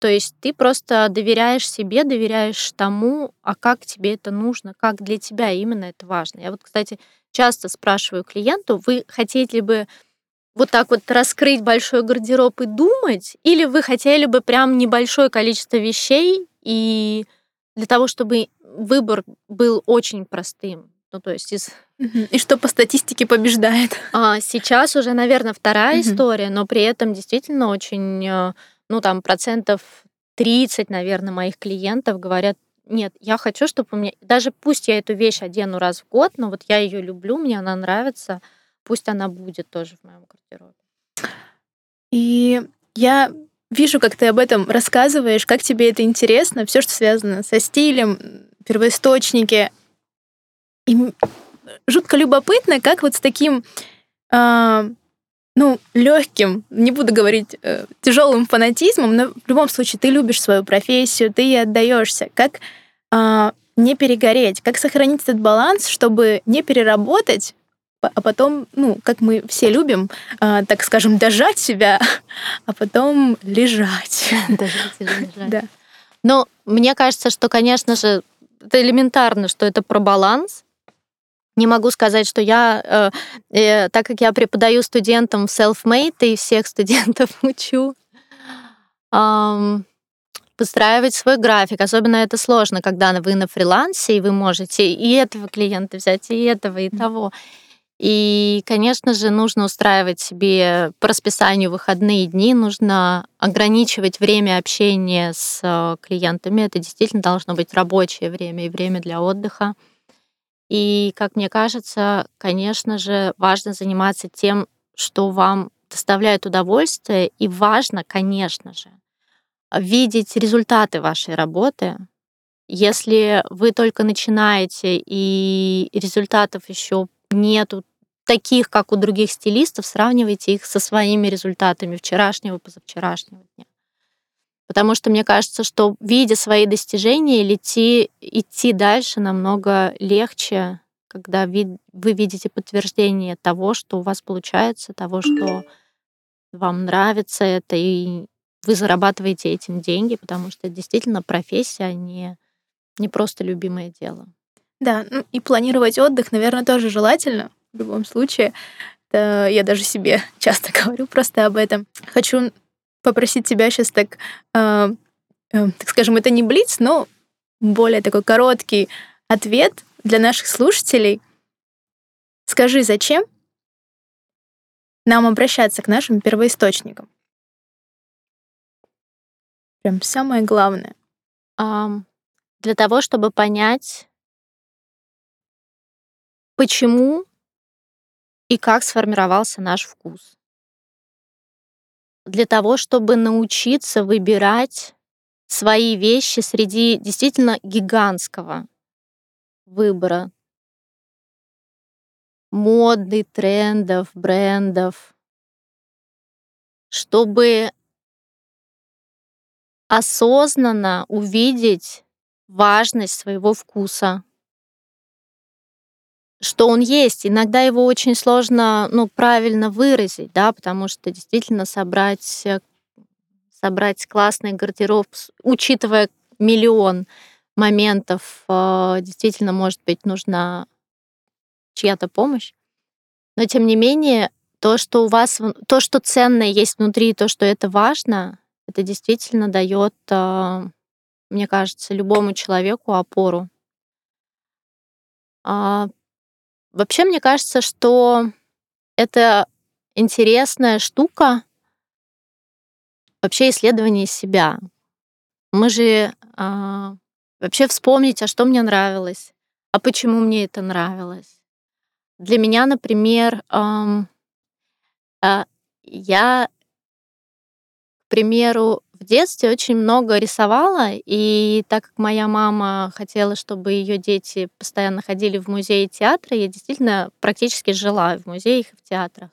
То 0.00 0.08
есть 0.08 0.34
ты 0.40 0.54
просто 0.54 1.08
доверяешь 1.10 1.70
себе, 1.70 2.04
доверяешь 2.04 2.72
тому, 2.72 3.34
а 3.42 3.54
как 3.54 3.84
тебе 3.84 4.14
это 4.14 4.30
нужно, 4.30 4.72
как 4.78 5.02
для 5.02 5.18
тебя 5.18 5.52
именно 5.52 5.84
это 5.84 6.06
важно. 6.06 6.40
Я 6.40 6.50
вот, 6.50 6.62
кстати, 6.64 6.98
часто 7.32 7.68
спрашиваю 7.68 8.24
клиенту, 8.24 8.80
вы 8.86 9.04
хотели 9.08 9.60
бы 9.60 9.86
вот 10.54 10.70
так 10.70 10.90
вот 10.90 11.02
раскрыть 11.08 11.60
большой 11.60 12.02
гардероб 12.02 12.60
и 12.62 12.66
думать, 12.66 13.36
или 13.44 13.66
вы 13.66 13.82
хотели 13.82 14.24
бы 14.24 14.40
прям 14.40 14.78
небольшое 14.78 15.28
количество 15.28 15.76
вещей 15.76 16.48
и 16.62 17.26
для 17.76 17.86
того, 17.86 18.06
чтобы 18.08 18.48
выбор 18.62 19.22
был 19.48 19.82
очень 19.84 20.24
простым. 20.24 20.90
Ну, 21.12 21.20
то 21.20 21.30
есть 21.30 21.52
из... 21.52 21.70
И 21.98 22.38
что 22.38 22.56
по 22.56 22.68
статистике 22.68 23.26
побеждает? 23.26 23.92
А, 24.12 24.40
сейчас 24.40 24.96
уже, 24.96 25.12
наверное, 25.12 25.52
вторая 25.52 26.00
история, 26.00 26.48
но 26.48 26.66
при 26.66 26.82
этом 26.82 27.12
действительно 27.12 27.68
очень 27.68 28.26
э, 28.26 28.52
ну, 28.90 29.00
там, 29.00 29.22
процентов 29.22 29.80
30, 30.34 30.90
наверное, 30.90 31.32
моих 31.32 31.56
клиентов 31.58 32.18
говорят, 32.18 32.58
нет, 32.86 33.14
я 33.20 33.38
хочу, 33.38 33.68
чтобы 33.68 33.88
у 33.92 33.96
меня, 33.96 34.12
даже 34.20 34.50
пусть 34.50 34.88
я 34.88 34.98
эту 34.98 35.14
вещь 35.14 35.42
одену 35.42 35.78
раз 35.78 36.00
в 36.00 36.08
год, 36.08 36.32
но 36.36 36.50
вот 36.50 36.64
я 36.68 36.78
ее 36.78 37.00
люблю, 37.00 37.38
мне 37.38 37.56
она 37.56 37.76
нравится, 37.76 38.42
пусть 38.82 39.08
она 39.08 39.28
будет 39.28 39.70
тоже 39.70 39.96
в 39.96 40.04
моем 40.04 40.24
гардеробе. 40.28 40.74
И 42.10 42.62
я 42.96 43.32
вижу, 43.70 44.00
как 44.00 44.16
ты 44.16 44.26
об 44.26 44.40
этом 44.40 44.68
рассказываешь, 44.68 45.46
как 45.46 45.62
тебе 45.62 45.90
это 45.90 46.02
интересно, 46.02 46.66
все, 46.66 46.82
что 46.82 46.92
связано 46.92 47.44
со 47.44 47.60
стилем, 47.60 48.18
первоисточники. 48.66 49.70
И 50.88 50.96
жутко 51.86 52.16
любопытно, 52.16 52.80
как 52.80 53.02
вот 53.02 53.14
с 53.14 53.20
таким 53.20 53.62
э, 54.32 54.90
ну, 55.56 55.78
легким, 55.94 56.64
не 56.70 56.90
буду 56.90 57.12
говорить 57.12 57.56
э, 57.62 57.84
тяжелым 58.00 58.46
фанатизмом, 58.46 59.16
но 59.16 59.28
в 59.28 59.48
любом 59.48 59.68
случае 59.68 59.98
ты 59.98 60.08
любишь 60.08 60.40
свою 60.40 60.64
профессию, 60.64 61.32
ты 61.32 61.42
ей 61.42 61.62
отдаешься. 61.62 62.28
Как 62.34 62.60
э, 63.12 63.50
не 63.76 63.94
перегореть, 63.96 64.60
как 64.60 64.78
сохранить 64.78 65.22
этот 65.22 65.40
баланс, 65.40 65.88
чтобы 65.88 66.42
не 66.46 66.62
переработать, 66.62 67.54
а 68.00 68.20
потом, 68.20 68.66
ну, 68.74 68.98
как 69.02 69.20
мы 69.20 69.42
все 69.48 69.70
любим, 69.70 70.08
э, 70.40 70.62
так 70.66 70.82
скажем, 70.82 71.18
дожать 71.18 71.58
себя, 71.58 72.00
а 72.66 72.72
потом 72.72 73.36
лежать. 73.42 74.32
Дожать 74.48 74.94
или 74.98 75.08
лежать. 75.08 75.50
Да. 75.50 75.62
Но 76.22 76.46
мне 76.64 76.94
кажется, 76.94 77.30
что, 77.30 77.48
конечно 77.48 77.96
же, 77.96 78.22
это 78.64 78.80
элементарно, 78.80 79.48
что 79.48 79.66
это 79.66 79.82
про 79.82 79.98
баланс, 79.98 80.64
не 81.56 81.66
могу 81.66 81.90
сказать, 81.90 82.26
что 82.26 82.40
я, 82.40 82.82
э, 82.84 83.10
э, 83.50 83.88
так 83.90 84.06
как 84.06 84.20
я 84.20 84.32
преподаю 84.32 84.82
студентам 84.82 85.44
self-made 85.44 86.14
и 86.20 86.36
всех 86.36 86.66
студентов 86.66 87.30
учу 87.42 87.94
э, 89.12 89.78
выстраивать 90.58 91.14
свой 91.14 91.38
график. 91.38 91.80
Особенно 91.80 92.16
это 92.16 92.36
сложно, 92.36 92.80
когда 92.82 93.12
вы 93.20 93.34
на 93.34 93.46
фрилансе, 93.46 94.16
и 94.16 94.20
вы 94.20 94.32
можете 94.32 94.92
и 94.92 95.12
этого 95.12 95.48
клиента 95.48 95.96
взять, 95.96 96.30
и 96.30 96.44
этого, 96.44 96.78
и 96.78 96.90
того. 96.90 97.32
И, 97.98 98.62
конечно 98.64 99.12
же, 99.12 99.28
нужно 99.28 99.66
устраивать 99.66 100.20
себе 100.20 100.92
по 101.00 101.08
расписанию 101.08 101.70
выходные 101.70 102.26
дни, 102.26 102.54
нужно 102.54 103.26
ограничивать 103.38 104.20
время 104.20 104.56
общения 104.56 105.34
с 105.34 105.60
э, 105.62 105.96
клиентами. 106.00 106.62
Это 106.62 106.78
действительно 106.78 107.20
должно 107.20 107.54
быть 107.54 107.74
рабочее 107.74 108.30
время 108.30 108.64
и 108.64 108.70
время 108.70 109.00
для 109.00 109.20
отдыха. 109.20 109.74
И, 110.70 111.12
как 111.16 111.34
мне 111.34 111.48
кажется, 111.48 112.28
конечно 112.38 112.96
же, 112.96 113.34
важно 113.36 113.72
заниматься 113.72 114.28
тем, 114.32 114.68
что 114.94 115.30
вам 115.30 115.72
доставляет 115.90 116.46
удовольствие, 116.46 117.32
и 117.38 117.48
важно, 117.48 118.04
конечно 118.04 118.72
же, 118.72 118.88
видеть 119.76 120.36
результаты 120.36 121.00
вашей 121.00 121.34
работы. 121.34 121.96
Если 122.68 123.42
вы 123.50 123.72
только 123.72 124.04
начинаете 124.04 125.02
и 125.04 125.90
результатов 125.92 126.68
еще 126.68 127.08
нету 127.32 127.84
таких, 128.24 128.70
как 128.70 128.92
у 128.92 128.96
других 128.96 129.32
стилистов, 129.32 129.86
сравнивайте 129.86 130.54
их 130.54 130.64
со 130.64 130.78
своими 130.78 131.26
результатами 131.26 131.96
вчерашнего, 131.96 132.58
позавчерашнего 132.58 133.42
дня. 133.56 133.64
Потому 134.70 134.94
что 134.94 135.10
мне 135.10 135.24
кажется, 135.24 135.64
что 135.64 135.96
видя 135.98 136.36
свои 136.36 136.64
достижения, 136.64 137.42
идти, 137.52 138.08
идти 138.20 138.72
дальше 138.72 139.18
намного 139.18 139.96
легче, 139.98 140.78
когда 141.08 141.48
вы, 141.48 141.78
вы 141.92 142.12
видите 142.12 142.48
подтверждение 142.48 143.34
того, 143.34 143.74
что 143.74 143.98
у 143.98 144.02
вас 144.02 144.22
получается, 144.22 144.92
того, 144.92 145.22
что 145.22 145.64
вам 146.52 146.84
нравится 146.84 147.42
это, 147.42 147.74
и 147.74 148.26
вы 148.64 148.76
зарабатываете 148.76 149.52
этим 149.52 149.80
деньги, 149.80 150.14
потому 150.14 150.52
что 150.52 150.68
это 150.68 150.76
действительно 150.76 151.20
профессия, 151.20 151.86
а 151.86 151.92
не, 151.92 152.38
не 152.96 153.08
просто 153.08 153.42
любимое 153.42 153.92
дело. 154.00 154.28
Да, 154.80 155.04
ну 155.10 155.24
и 155.32 155.40
планировать 155.40 155.98
отдых, 155.98 156.30
наверное, 156.30 156.64
тоже 156.64 156.90
желательно 156.90 157.50
в 157.72 157.78
любом 157.80 158.04
случае. 158.04 158.52
Это 159.10 159.48
я 159.50 159.64
даже 159.64 159.82
себе 159.82 160.22
часто 160.38 160.70
говорю 160.72 161.08
просто 161.08 161.46
об 161.46 161.56
этом. 161.56 161.88
Хочу 162.06 162.52
попросить 163.02 163.46
тебя 163.46 163.70
сейчас 163.70 163.90
так, 163.90 164.18
э, 164.54 164.88
э, 165.52 165.70
так 165.70 165.88
скажем, 165.88 166.16
это 166.16 166.30
не 166.30 166.42
блиц, 166.42 166.78
но 166.78 167.08
более 167.60 168.02
такой 168.02 168.22
короткий 168.22 168.88
ответ 169.28 169.84
для 170.02 170.18
наших 170.18 170.46
слушателей. 170.46 171.20
Скажи, 172.46 172.82
зачем 172.82 173.24
нам 175.06 175.26
обращаться 175.26 175.82
к 175.82 175.88
нашим 175.88 176.20
первоисточникам? 176.20 177.08
Прям 179.82 180.02
самое 180.02 180.42
главное. 180.42 180.94
Um, 181.58 182.04
для 182.60 182.74
того, 182.74 183.00
чтобы 183.00 183.30
понять, 183.30 184.08
почему 186.56 187.24
и 188.48 188.58
как 188.58 188.82
сформировался 188.82 189.62
наш 189.62 189.84
вкус 189.84 190.39
для 192.26 192.46
того, 192.46 192.76
чтобы 192.76 193.16
научиться 193.16 194.04
выбирать 194.04 194.94
свои 195.48 195.96
вещи 195.96 196.40
среди 196.40 196.96
действительно 196.96 197.58
гигантского 197.62 198.66
выбора. 199.66 200.30
Моды, 202.52 203.24
трендов, 203.24 204.10
брендов, 204.14 205.14
чтобы 206.90 207.70
осознанно 209.88 211.04
увидеть 211.08 212.04
важность 212.46 213.14
своего 213.18 213.54
вкуса, 213.54 214.22
что 216.40 216.68
он 216.68 216.80
есть. 216.80 217.26
Иногда 217.26 217.60
его 217.60 217.84
очень 217.84 218.14
сложно 218.14 218.88
ну, 218.90 219.08
правильно 219.08 219.70
выразить, 219.70 220.32
да, 220.32 220.52
потому 220.52 220.88
что 220.88 221.10
действительно 221.10 221.66
собрать, 221.66 222.42
э, 222.46 222.60
собрать 223.60 224.06
классный 224.06 224.52
гардероб, 224.52 225.06
учитывая 225.42 226.08
миллион 226.38 227.06
моментов, 227.56 228.44
э, 228.48 228.98
действительно, 229.02 229.52
может 229.52 229.80
быть, 229.86 230.06
нужна 230.06 230.66
чья-то 231.74 232.08
помощь. 232.08 232.54
Но 233.36 233.44
тем 233.44 233.66
не 233.66 233.76
менее, 233.76 234.30
то, 234.60 234.78
что 234.78 235.04
у 235.04 235.08
вас, 235.08 235.40
то, 235.66 235.80
что 235.80 236.00
ценное 236.00 236.48
есть 236.48 236.78
внутри, 236.78 237.12
то, 237.14 237.28
что 237.28 237.44
это 237.44 237.68
важно, 237.68 238.38
это 238.66 238.82
действительно 238.82 239.48
дает, 239.48 239.94
э, 240.10 240.66
мне 241.28 241.46
кажется, 241.46 241.92
любому 241.92 242.32
человеку 242.32 242.94
опору. 242.94 243.48
А, 246.72 246.78
Вообще, 246.78 247.04
мне 247.04 247.20
кажется, 247.20 247.60
что 247.60 248.30
это 248.96 249.46
интересная 249.94 250.78
штука, 250.78 251.44
вообще 253.22 253.50
исследование 253.50 254.06
себя. 254.06 254.58
Мы 255.52 255.68
же 255.68 256.14
а, 256.36 256.96
вообще 257.40 257.66
вспомнить, 257.68 258.22
а 258.22 258.26
что 258.26 258.44
мне 258.44 258.62
нравилось, 258.62 259.32
а 259.72 259.80
почему 259.80 260.20
мне 260.20 260.44
это 260.44 260.62
нравилось. 260.62 261.40
Для 262.18 262.38
меня, 262.38 262.66
например, 262.66 263.42
а, 263.48 264.04
я, 265.82 266.48
к 268.06 268.10
примеру, 268.10 268.82
в 269.00 269.04
детстве 269.04 269.50
очень 269.50 269.76
много 269.76 270.18
рисовала, 270.18 270.90
и 270.92 271.64
так 271.68 271.84
как 271.84 271.92
моя 271.96 272.28
мама 272.28 272.92
хотела, 272.94 273.34
чтобы 273.34 273.72
ее 273.72 273.96
дети 273.96 274.48
постоянно 274.58 275.00
ходили 275.00 275.38
в 275.38 275.48
музеи 275.48 275.84
и 275.84 275.88
театры, 275.88 276.36
я 276.36 276.48
действительно 276.48 277.10
практически 277.18 277.70
жила 277.72 278.18
в 278.18 278.26
музеях 278.26 278.66
и 278.66 278.76
в 278.76 278.82
театрах. 278.82 279.30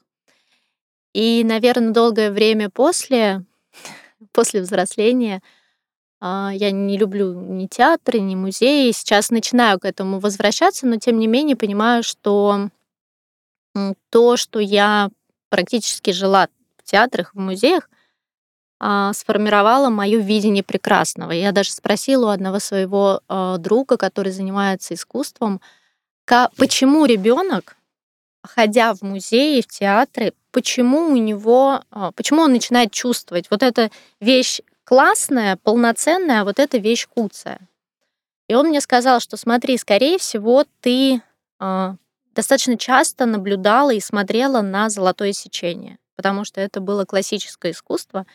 И, 1.14 1.44
наверное, 1.44 1.92
долгое 1.92 2.32
время 2.32 2.70
после, 2.70 3.44
после 4.32 4.62
взросления 4.62 5.42
а, 6.22 6.52
я 6.54 6.72
не 6.72 6.98
люблю 6.98 7.34
ни 7.34 7.68
театры, 7.68 8.20
ни 8.20 8.36
музеи. 8.36 8.92
Сейчас 8.92 9.32
начинаю 9.32 9.80
к 9.80 9.86
этому 9.86 10.20
возвращаться, 10.20 10.88
но 10.88 10.96
тем 10.96 11.20
не 11.20 11.28
менее 11.28 11.58
понимаю, 11.58 12.04
что 12.04 12.70
то, 14.10 14.38
что 14.38 14.60
я 14.60 15.10
практически 15.50 16.12
жила 16.12 16.48
в 16.78 16.84
театрах, 16.84 17.36
в 17.36 17.40
музеях, 17.40 17.90
а, 18.80 19.12
сформировало 19.14 19.90
мое 19.90 20.20
видение 20.20 20.64
прекрасного. 20.64 21.32
Я 21.32 21.52
даже 21.52 21.72
спросила 21.72 22.28
у 22.28 22.30
одного 22.30 22.60
своего 22.60 23.22
а, 23.28 23.58
друга, 23.58 23.98
который 23.98 24.32
занимается 24.32 24.94
искусством, 24.94 25.62
почему 26.58 27.06
ребенок, 27.06 27.78
ходя 28.44 28.94
в 28.94 29.02
музеи, 29.02 29.62
в 29.62 29.68
театры, 29.68 30.34
почему 30.52 31.08
у 31.08 31.16
него, 31.16 31.82
а, 31.90 32.12
почему 32.12 32.42
он 32.42 32.52
начинает 32.52 32.92
чувствовать 32.92 33.50
вот 33.50 33.64
эта 33.64 33.90
вещь 34.20 34.60
классная, 34.84 35.58
полноценная, 35.58 36.42
а 36.42 36.44
вот 36.44 36.60
эта 36.60 36.78
вещь 36.78 37.08
куцая. 37.08 37.60
И 38.48 38.54
он 38.54 38.68
мне 38.68 38.80
сказал, 38.80 39.20
что 39.20 39.38
смотри, 39.38 39.78
скорее 39.78 40.18
всего, 40.18 40.66
ты 40.80 41.22
достаточно 42.38 42.78
часто 42.78 43.26
наблюдала 43.26 43.92
и 43.94 44.00
смотрела 44.00 44.62
на 44.62 44.90
золотое 44.90 45.34
сечение, 45.34 45.98
потому 46.16 46.46
что 46.46 46.62
это 46.62 46.80
было 46.80 47.04
классическое 47.04 47.72
искусство, 47.74 48.26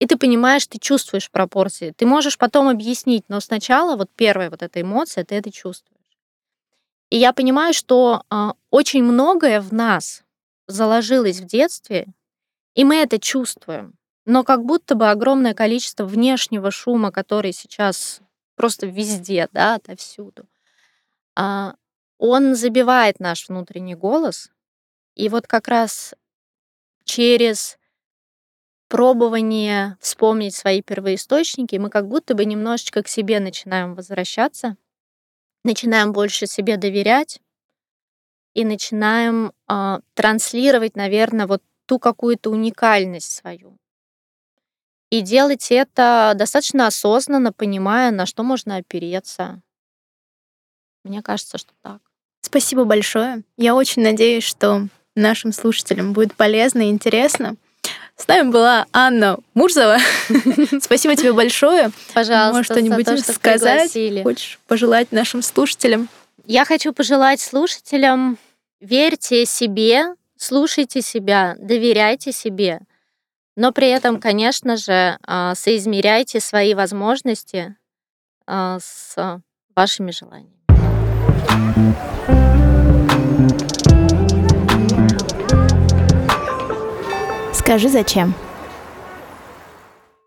и 0.00 0.06
ты 0.06 0.16
понимаешь, 0.16 0.66
ты 0.66 0.78
чувствуешь 0.78 1.30
пропорции. 1.30 1.92
Ты 1.94 2.06
можешь 2.06 2.38
потом 2.38 2.68
объяснить, 2.68 3.24
но 3.28 3.38
сначала 3.38 3.96
вот 3.96 4.10
первая 4.16 4.50
вот 4.50 4.62
эта 4.62 4.80
эмоция, 4.80 5.24
ты 5.24 5.34
это 5.34 5.52
чувствуешь. 5.52 6.00
И 7.10 7.18
я 7.18 7.34
понимаю, 7.34 7.74
что 7.74 8.22
э, 8.30 8.48
очень 8.70 9.02
многое 9.04 9.60
в 9.60 9.74
нас 9.74 10.22
заложилось 10.66 11.40
в 11.40 11.46
детстве, 11.46 12.06
и 12.74 12.84
мы 12.84 12.96
это 12.96 13.18
чувствуем. 13.18 13.94
Но 14.24 14.42
как 14.42 14.64
будто 14.64 14.94
бы 14.94 15.10
огромное 15.10 15.52
количество 15.52 16.04
внешнего 16.04 16.70
шума, 16.70 17.12
который 17.12 17.52
сейчас 17.52 18.20
просто 18.54 18.86
везде, 18.86 19.48
да, 19.52 19.74
отовсюду, 19.74 20.46
э, 21.36 21.72
он 22.16 22.54
забивает 22.54 23.20
наш 23.20 23.48
внутренний 23.48 23.96
голос. 23.96 24.50
И 25.14 25.28
вот 25.28 25.46
как 25.46 25.68
раз 25.68 26.14
через 27.04 27.76
пробование 28.90 29.96
вспомнить 30.00 30.54
свои 30.54 30.82
первоисточники, 30.82 31.76
мы 31.76 31.90
как 31.90 32.08
будто 32.08 32.34
бы 32.34 32.44
немножечко 32.44 33.04
к 33.04 33.08
себе 33.08 33.38
начинаем 33.38 33.94
возвращаться, 33.94 34.76
начинаем 35.64 36.12
больше 36.12 36.46
себе 36.46 36.76
доверять 36.76 37.40
и 38.52 38.64
начинаем 38.64 39.52
э, 39.68 40.00
транслировать, 40.14 40.96
наверное, 40.96 41.46
вот 41.46 41.62
ту 41.86 42.00
какую-то 42.00 42.50
уникальность 42.50 43.30
свою. 43.32 43.78
И 45.10 45.20
делать 45.20 45.70
это 45.70 46.32
достаточно 46.34 46.88
осознанно, 46.88 47.52
понимая, 47.52 48.10
на 48.10 48.26
что 48.26 48.42
можно 48.42 48.76
опереться. 48.76 49.62
Мне 51.04 51.22
кажется, 51.22 51.58
что 51.58 51.72
так. 51.80 52.00
Спасибо 52.40 52.84
большое. 52.84 53.44
Я 53.56 53.76
очень 53.76 54.02
надеюсь, 54.02 54.44
что 54.44 54.88
нашим 55.14 55.52
слушателям 55.52 56.12
будет 56.12 56.34
полезно 56.34 56.88
и 56.88 56.90
интересно. 56.90 57.56
С 58.20 58.28
нами 58.28 58.50
была 58.50 58.86
Анна 58.92 59.38
Мурзова. 59.54 59.96
Спасибо 60.82 61.16
тебе 61.16 61.32
большое. 61.32 61.90
Пожалуйста, 62.12 62.52
Может, 62.52 62.72
что-нибудь 62.72 63.06
то, 63.06 63.16
что 63.16 63.32
сказать? 63.32 63.92
Пригласили. 63.92 64.22
Хочешь 64.22 64.58
пожелать 64.68 65.10
нашим 65.10 65.40
слушателям? 65.40 66.10
Я 66.44 66.66
хочу 66.66 66.92
пожелать 66.92 67.40
слушателям 67.40 68.36
верьте 68.80 69.46
себе, 69.46 70.14
слушайте 70.36 71.00
себя, 71.00 71.56
доверяйте 71.58 72.30
себе, 72.30 72.80
но 73.56 73.72
при 73.72 73.88
этом, 73.88 74.20
конечно 74.20 74.76
же, 74.76 75.16
а, 75.26 75.54
соизмеряйте 75.54 76.40
свои 76.40 76.74
возможности 76.74 77.74
а, 78.46 78.78
с 78.80 79.40
вашими 79.74 80.10
желаниями. 80.10 80.60
Скажи, 87.70 87.88
зачем? 87.88 88.34